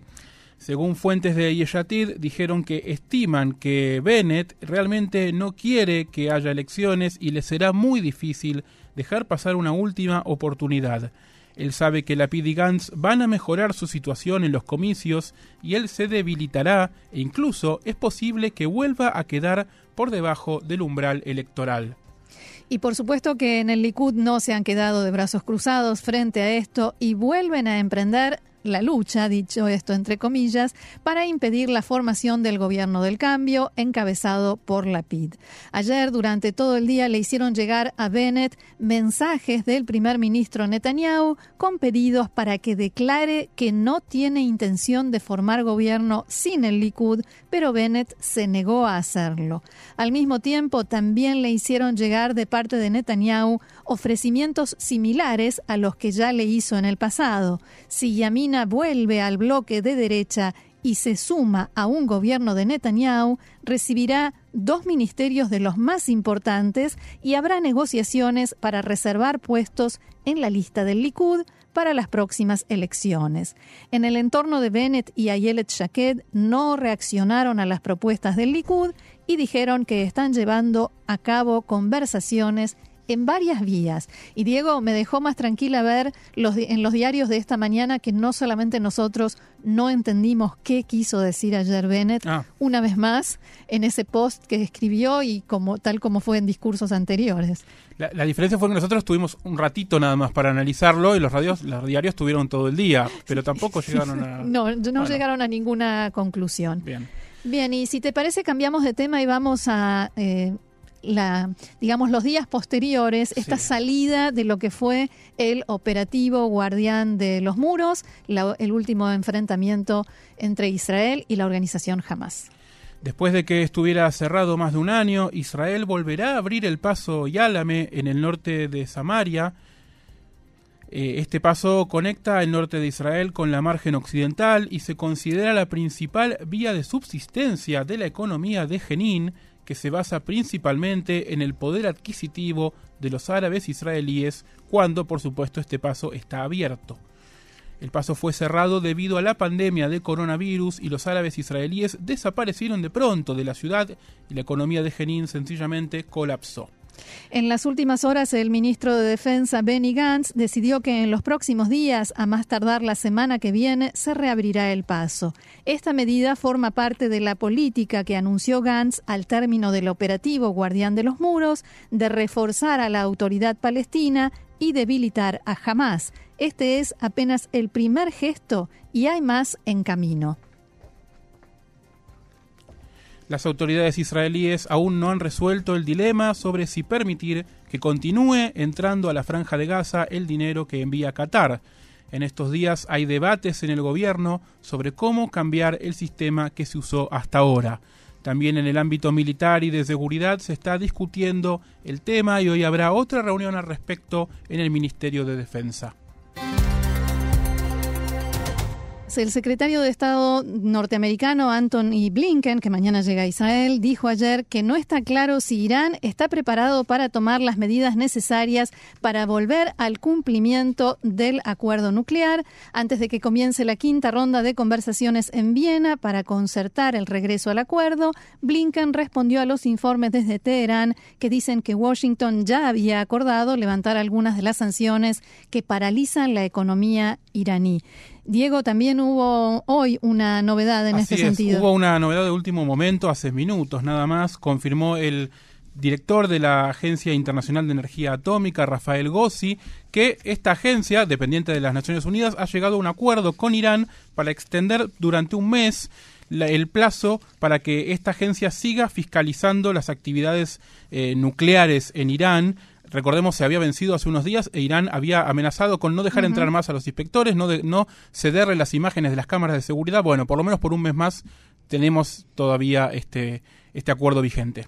Según 0.57 0.95
fuentes 0.95 1.35
de 1.35 1.53
Yeshatid, 1.53 2.15
dijeron 2.17 2.63
que 2.63 2.83
estiman 2.85 3.51
que 3.51 4.01
Bennett 4.01 4.55
realmente 4.61 5.33
no 5.33 5.51
quiere 5.51 6.05
que 6.05 6.31
haya 6.31 6.51
elecciones 6.51 7.17
y 7.19 7.31
le 7.31 7.41
será 7.41 7.73
muy 7.73 7.99
difícil 7.99 8.63
dejar 8.95 9.27
pasar 9.27 9.57
una 9.57 9.73
última 9.73 10.21
oportunidad. 10.25 11.11
Él 11.55 11.71
sabe 11.71 12.03
que 12.03 12.15
la 12.15 12.27
PID 12.27 12.45
y 12.45 12.53
Gantz 12.53 12.91
van 12.95 13.21
a 13.21 13.27
mejorar 13.27 13.73
su 13.73 13.87
situación 13.87 14.43
en 14.43 14.51
los 14.51 14.63
comicios 14.63 15.33
y 15.61 15.75
él 15.75 15.87
se 15.87 16.07
debilitará 16.07 16.91
e 17.11 17.21
incluso 17.21 17.79
es 17.85 17.95
posible 17.95 18.51
que 18.51 18.65
vuelva 18.65 19.11
a 19.17 19.23
quedar 19.25 19.67
por 19.95 20.11
debajo 20.11 20.59
del 20.59 20.81
umbral 20.81 21.23
electoral. 21.25 21.95
Y 22.67 22.79
por 22.79 22.95
supuesto 22.95 23.35
que 23.35 23.59
en 23.59 23.69
el 23.69 23.81
Likud 23.81 24.13
no 24.13 24.39
se 24.39 24.53
han 24.53 24.63
quedado 24.63 25.03
de 25.03 25.11
brazos 25.11 25.43
cruzados 25.43 26.01
frente 26.01 26.41
a 26.41 26.51
esto 26.51 26.95
y 26.99 27.13
vuelven 27.13 27.67
a 27.67 27.79
emprender 27.79 28.39
la 28.67 28.81
lucha, 28.81 29.29
dicho 29.29 29.67
esto 29.67 29.93
entre 29.93 30.17
comillas, 30.17 30.75
para 31.03 31.25
impedir 31.25 31.69
la 31.69 31.81
formación 31.81 32.43
del 32.43 32.57
gobierno 32.57 33.01
del 33.01 33.17
cambio 33.17 33.71
encabezado 33.75 34.57
por 34.57 34.87
la 34.87 35.03
PID. 35.03 35.35
Ayer, 35.71 36.11
durante 36.11 36.51
todo 36.51 36.77
el 36.77 36.87
día, 36.87 37.09
le 37.09 37.17
hicieron 37.17 37.53
llegar 37.53 37.93
a 37.97 38.09
Bennett 38.09 38.57
mensajes 38.79 39.65
del 39.65 39.85
primer 39.85 40.19
ministro 40.19 40.67
Netanyahu 40.67 41.37
con 41.57 41.79
pedidos 41.79 42.29
para 42.29 42.57
que 42.57 42.75
declare 42.75 43.49
que 43.55 43.71
no 43.71 44.01
tiene 44.01 44.41
intención 44.41 45.11
de 45.11 45.19
formar 45.19 45.63
gobierno 45.63 46.25
sin 46.27 46.65
el 46.65 46.79
Likud, 46.79 47.21
pero 47.49 47.73
Bennett 47.73 48.15
se 48.19 48.47
negó 48.47 48.85
a 48.85 48.97
hacerlo. 48.97 49.63
Al 49.97 50.11
mismo 50.11 50.39
tiempo, 50.39 50.83
también 50.83 51.41
le 51.41 51.51
hicieron 51.51 51.95
llegar 51.95 52.35
de 52.35 52.45
parte 52.45 52.77
de 52.77 52.89
Netanyahu 52.89 53.59
ofrecimientos 53.83 54.75
similares 54.79 55.61
a 55.67 55.77
los 55.77 55.95
que 55.95 56.11
ya 56.11 56.33
le 56.33 56.45
hizo 56.45 56.77
en 56.77 56.85
el 56.85 56.97
pasado. 56.97 57.59
Si 57.87 58.15
Yamin 58.15 58.54
vuelve 58.63 59.19
al 59.19 59.37
bloque 59.37 59.81
de 59.81 59.95
derecha 59.95 60.55
y 60.81 60.95
se 60.95 61.17
suma 61.17 61.71
a 61.73 61.87
un 61.87 62.05
gobierno 62.05 62.53
de 62.53 62.67
Netanyahu, 62.67 63.39
recibirá 63.63 64.35
dos 64.53 64.85
ministerios 64.85 65.49
de 65.49 65.59
los 65.59 65.77
más 65.77 66.09
importantes 66.09 66.99
y 67.23 67.33
habrá 67.33 67.59
negociaciones 67.59 68.55
para 68.59 68.83
reservar 68.83 69.39
puestos 69.39 69.99
en 70.25 70.41
la 70.41 70.51
lista 70.51 70.83
del 70.83 71.01
Likud 71.01 71.41
para 71.73 71.95
las 71.95 72.07
próximas 72.07 72.67
elecciones. 72.69 73.55
En 73.91 74.05
el 74.05 74.15
entorno 74.15 74.61
de 74.61 74.69
Bennett 74.69 75.11
y 75.15 75.29
Ayelet 75.29 75.71
Shaked 75.71 76.21
no 76.31 76.77
reaccionaron 76.77 77.59
a 77.59 77.65
las 77.65 77.81
propuestas 77.81 78.35
del 78.35 78.53
Likud 78.53 78.91
y 79.25 79.37
dijeron 79.37 79.85
que 79.85 80.03
están 80.03 80.33
llevando 80.33 80.91
a 81.07 81.17
cabo 81.17 81.63
conversaciones 81.63 82.77
en 83.07 83.25
varias 83.25 83.61
vías. 83.61 84.09
Y 84.35 84.43
Diego 84.43 84.81
me 84.81 84.93
dejó 84.93 85.21
más 85.21 85.35
tranquila 85.35 85.81
ver 85.81 86.13
los, 86.35 86.55
en 86.57 86.83
los 86.83 86.93
diarios 86.93 87.29
de 87.29 87.37
esta 87.37 87.57
mañana 87.57 87.99
que 87.99 88.11
no 88.11 88.33
solamente 88.33 88.79
nosotros 88.79 89.37
no 89.63 89.89
entendimos 89.89 90.55
qué 90.63 90.83
quiso 90.83 91.19
decir 91.19 91.55
ayer 91.55 91.87
Bennett, 91.87 92.25
ah. 92.25 92.45
una 92.59 92.81
vez 92.81 92.97
más, 92.97 93.39
en 93.67 93.83
ese 93.83 94.05
post 94.05 94.45
que 94.45 94.61
escribió 94.61 95.23
y 95.23 95.41
como 95.41 95.77
tal 95.77 95.99
como 95.99 96.19
fue 96.19 96.37
en 96.37 96.45
discursos 96.45 96.91
anteriores. 96.91 97.65
La, 97.97 98.25
diferencia 98.25 98.59
fue 98.59 98.67
que 98.67 98.75
nosotros 98.75 99.05
tuvimos 99.05 99.37
un 99.43 99.57
ratito 99.57 99.99
nada 99.99 100.17
más 100.17 100.31
para 100.31 100.49
analizarlo 100.49 101.15
y 101.15 101.19
los, 101.19 101.31
radios, 101.31 101.63
los 101.63 101.85
diarios 101.85 102.13
tuvieron 102.13 102.49
todo 102.49 102.67
el 102.67 102.75
día, 102.75 103.07
pero 103.25 103.41
tampoco 103.41 103.81
llegaron 103.87 104.21
a... 104.21 104.43
No, 104.43 104.75
no 104.75 105.05
llegaron 105.05 105.41
a 105.41 105.47
ninguna 105.47 106.11
conclusión. 106.11 106.81
Bien. 106.83 107.07
Bien, 107.45 107.73
y 107.73 107.85
si 107.85 108.01
te 108.01 108.11
parece 108.11 108.43
cambiamos 108.43 108.83
de 108.83 108.93
tema 108.93 109.21
y 109.21 109.27
vamos 109.27 109.67
a 109.67 110.11
eh, 110.15 110.55
la, 111.01 111.49
digamos, 111.81 112.09
los 112.09 112.23
días 112.23 112.47
posteriores, 112.47 113.33
esta 113.37 113.57
salida 113.57 114.31
de 114.31 114.43
lo 114.43 114.57
que 114.57 114.71
fue 114.71 115.09
el 115.37 115.63
operativo 115.67 116.45
guardián 116.47 117.17
de 117.17 117.41
los 117.41 117.57
muros, 117.57 118.05
el 118.27 118.71
último 118.71 119.11
enfrentamiento 119.11 120.05
entre 120.37 120.69
Israel 120.69 121.25
y 121.27 121.35
la 121.35 121.45
organización 121.45 122.03
Hamas. 122.07 122.49
Después 123.01 123.33
de 123.33 123.45
que 123.45 123.61
estuviera 123.61 124.11
cerrado 124.11 124.57
más 124.57 124.73
de 124.73 124.79
un 124.79 124.89
año, 124.89 125.29
Israel 125.31 125.85
volverá 125.85 126.33
a 126.33 126.37
abrir 126.37 126.65
el 126.65 126.79
paso 126.79 127.27
Yálame 127.27 127.89
en 127.91 128.07
el 128.07 128.19
norte 128.19 128.67
de 128.67 128.87
Samaria. 128.87 129.53
Eh, 130.89 131.15
este 131.19 131.39
paso 131.39 131.87
conecta 131.87 132.41
el 132.41 132.49
norte 132.49 132.79
de 132.79 132.87
Israel 132.87 133.31
con 133.31 133.51
la 133.51 133.61
margen 133.61 133.93
occidental 133.93 134.67
y 134.71 134.79
se 134.79 134.95
considera 134.95 135.53
la 135.53 135.67
principal 135.67 136.39
vía 136.47 136.73
de 136.73 136.83
subsistencia 136.83 137.83
de 137.83 137.97
la 137.99 138.07
economía 138.07 138.65
de 138.65 138.79
Jenin, 138.79 139.33
que 139.65 139.75
se 139.75 139.89
basa 139.89 140.21
principalmente 140.21 141.33
en 141.33 141.41
el 141.41 141.53
poder 141.53 141.87
adquisitivo 141.87 142.73
de 142.99 143.09
los 143.09 143.29
árabes 143.29 143.67
israelíes 143.67 144.45
cuando 144.69 145.05
por 145.05 145.19
supuesto 145.19 145.59
este 145.59 145.79
paso 145.79 146.13
está 146.13 146.43
abierto. 146.43 146.97
El 147.81 147.91
paso 147.91 148.15
fue 148.15 148.31
cerrado 148.31 148.79
debido 148.79 149.17
a 149.17 149.21
la 149.21 149.33
pandemia 149.33 149.89
de 149.89 150.01
coronavirus 150.01 150.79
y 150.79 150.89
los 150.89 151.07
árabes 151.07 151.37
israelíes 151.37 151.97
desaparecieron 151.99 152.81
de 152.81 152.89
pronto 152.89 153.35
de 153.35 153.43
la 153.43 153.53
ciudad 153.53 153.89
y 154.29 154.33
la 154.33 154.41
economía 154.41 154.81
de 154.81 154.91
Jenin 154.91 155.27
sencillamente 155.27 156.05
colapsó. 156.05 156.69
En 157.29 157.49
las 157.49 157.65
últimas 157.65 158.03
horas, 158.03 158.33
el 158.33 158.49
ministro 158.49 158.95
de 158.95 159.07
Defensa, 159.07 159.61
Benny 159.61 159.93
Gantz, 159.93 160.31
decidió 160.35 160.81
que 160.81 161.03
en 161.03 161.11
los 161.11 161.21
próximos 161.21 161.69
días, 161.69 162.13
a 162.15 162.25
más 162.25 162.47
tardar 162.47 162.81
la 162.81 162.95
semana 162.95 163.39
que 163.39 163.51
viene, 163.51 163.91
se 163.93 164.13
reabrirá 164.13 164.71
el 164.71 164.83
paso. 164.83 165.33
Esta 165.65 165.93
medida 165.93 166.35
forma 166.35 166.71
parte 166.71 167.09
de 167.09 167.19
la 167.19 167.35
política 167.35 168.03
que 168.03 168.15
anunció 168.15 168.61
Gantz 168.61 169.01
al 169.05 169.27
término 169.27 169.71
del 169.71 169.87
operativo 169.87 170.49
Guardián 170.49 170.95
de 170.95 171.03
los 171.03 171.19
Muros 171.19 171.65
de 171.91 172.09
reforzar 172.09 172.79
a 172.79 172.89
la 172.89 173.01
autoridad 173.01 173.55
palestina 173.55 174.31
y 174.59 174.71
debilitar 174.71 175.41
a 175.45 175.57
Hamas. 175.65 176.13
Este 176.37 176.79
es 176.79 176.95
apenas 176.99 177.49
el 177.51 177.69
primer 177.69 178.11
gesto 178.11 178.69
y 178.91 179.07
hay 179.07 179.21
más 179.21 179.57
en 179.65 179.83
camino. 179.83 180.37
Las 183.27 183.47
autoridades 183.47 183.97
israelíes 183.97 184.67
aún 184.69 184.99
no 184.99 185.09
han 185.09 185.19
resuelto 185.19 185.75
el 185.75 185.83
dilema 185.83 186.35
sobre 186.35 186.67
si 186.67 186.83
permitir 186.83 187.47
que 187.69 187.79
continúe 187.79 188.51
entrando 188.53 189.09
a 189.09 189.13
la 189.13 189.23
franja 189.23 189.57
de 189.57 189.65
Gaza 189.65 190.03
el 190.03 190.27
dinero 190.27 190.67
que 190.67 190.81
envía 190.81 191.11
Qatar. 191.11 191.61
En 192.11 192.21
estos 192.21 192.51
días 192.51 192.85
hay 192.87 193.05
debates 193.05 193.63
en 193.63 193.71
el 193.71 193.81
gobierno 193.81 194.41
sobre 194.61 194.91
cómo 194.91 195.31
cambiar 195.31 195.79
el 195.81 195.95
sistema 195.95 196.51
que 196.51 196.67
se 196.67 196.77
usó 196.77 197.11
hasta 197.11 197.39
ahora. 197.39 197.81
También 198.21 198.57
en 198.57 198.67
el 198.67 198.77
ámbito 198.77 199.11
militar 199.11 199.63
y 199.63 199.71
de 199.71 199.85
seguridad 199.85 200.37
se 200.37 200.53
está 200.53 200.77
discutiendo 200.77 201.61
el 201.83 202.01
tema 202.01 202.41
y 202.43 202.49
hoy 202.49 202.63
habrá 202.63 202.91
otra 202.91 203.23
reunión 203.23 203.55
al 203.55 203.65
respecto 203.65 204.29
en 204.49 204.59
el 204.59 204.69
Ministerio 204.69 205.25
de 205.25 205.35
Defensa. 205.35 205.95
El 209.17 209.31
secretario 209.31 209.79
de 209.79 209.89
Estado 209.89 210.43
norteamericano 210.43 211.49
Anthony 211.49 212.09
Blinken, 212.11 212.59
que 212.59 212.69
mañana 212.69 213.01
llega 213.01 213.21
a 213.21 213.27
Israel, 213.27 213.79
dijo 213.79 214.09
ayer 214.09 214.45
que 214.45 214.61
no 214.61 214.75
está 214.75 215.01
claro 215.01 215.39
si 215.39 215.57
Irán 215.57 215.97
está 216.01 216.27
preparado 216.27 216.83
para 216.83 217.07
tomar 217.07 217.39
las 217.39 217.57
medidas 217.57 217.95
necesarias 217.95 218.71
para 218.99 219.25
volver 219.25 219.73
al 219.77 219.99
cumplimiento 219.99 220.97
del 221.01 221.39
acuerdo 221.45 221.93
nuclear 221.93 222.43
antes 222.73 222.99
de 222.99 223.07
que 223.07 223.21
comience 223.21 223.63
la 223.63 223.77
quinta 223.77 224.11
ronda 224.11 224.41
de 224.41 224.53
conversaciones 224.53 225.31
en 225.33 225.53
Viena 225.53 225.95
para 225.95 226.23
concertar 226.23 226.95
el 226.95 227.05
regreso 227.05 227.49
al 227.49 227.59
acuerdo. 227.59 228.11
Blinken 228.41 228.91
respondió 228.91 229.39
a 229.39 229.45
los 229.45 229.65
informes 229.65 230.11
desde 230.11 230.39
Teherán 230.39 230.93
que 231.19 231.29
dicen 231.29 231.61
que 231.61 231.73
Washington 231.73 232.45
ya 232.45 232.67
había 232.67 232.99
acordado 232.99 233.55
levantar 233.55 233.95
algunas 233.95 234.35
de 234.35 234.41
las 234.41 234.57
sanciones 234.57 235.23
que 235.49 235.63
paralizan 235.63 236.33
la 236.33 236.43
economía 236.43 237.19
iraní. 237.31 237.81
Diego, 238.25 238.63
también 238.63 238.99
hubo 238.99 239.63
hoy 239.67 239.99
una 240.01 240.41
novedad 240.41 240.87
en 240.89 240.97
este 240.97 241.17
sentido. 241.17 241.59
Hubo 241.59 241.71
una 241.71 241.99
novedad 241.99 242.23
de 242.23 242.31
último 242.31 242.65
momento, 242.65 243.09
hace 243.09 243.31
minutos 243.31 243.83
nada 243.83 244.07
más, 244.07 244.37
confirmó 244.37 244.97
el 244.97 245.29
director 245.75 246.27
de 246.27 246.39
la 246.39 246.69
Agencia 246.69 247.13
Internacional 247.13 247.67
de 247.67 247.73
Energía 247.73 248.13
Atómica, 248.13 248.65
Rafael 248.65 249.09
Gossi, 249.09 249.59
que 249.91 250.17
esta 250.23 250.51
agencia, 250.51 251.05
dependiente 251.05 251.51
de 251.51 251.59
las 251.59 251.73
Naciones 251.73 252.05
Unidas, 252.05 252.35
ha 252.39 252.45
llegado 252.45 252.75
a 252.75 252.79
un 252.79 252.87
acuerdo 252.87 253.33
con 253.33 253.53
Irán 253.53 253.89
para 254.15 254.31
extender 254.31 254.89
durante 254.99 255.35
un 255.35 255.49
mes 255.49 255.91
el 256.29 256.67
plazo 256.67 257.21
para 257.37 257.59
que 257.59 257.91
esta 257.91 258.11
agencia 258.11 258.49
siga 258.49 258.89
fiscalizando 258.89 259.73
las 259.73 259.89
actividades 259.89 260.59
eh, 260.89 261.13
nucleares 261.15 261.91
en 261.93 262.09
Irán 262.09 262.55
recordemos, 262.95 263.35
se 263.35 263.45
había 263.45 263.59
vencido 263.59 263.93
hace 263.93 264.09
unos 264.09 264.23
días 264.23 264.49
e 264.53 264.61
Irán 264.61 264.89
había 264.91 265.21
amenazado 265.29 265.79
con 265.79 265.95
no 265.95 266.03
dejar 266.03 266.25
entrar 266.25 266.49
más 266.49 266.69
a 266.69 266.73
los 266.73 266.87
inspectores, 266.87 267.35
no, 267.35 267.47
de, 267.47 267.61
no 267.61 267.87
cederle 268.11 268.55
las 268.55 268.73
imágenes 268.73 269.11
de 269.11 269.17
las 269.17 269.27
cámaras 269.27 269.55
de 269.55 269.61
seguridad. 269.61 270.01
Bueno, 270.01 270.25
por 270.25 270.37
lo 270.37 270.43
menos 270.43 270.59
por 270.59 270.73
un 270.73 270.81
mes 270.81 270.95
más 270.95 271.23
tenemos 271.67 272.25
todavía 272.35 272.87
este, 272.91 273.43
este 273.73 273.91
acuerdo 273.91 274.21
vigente. 274.21 274.65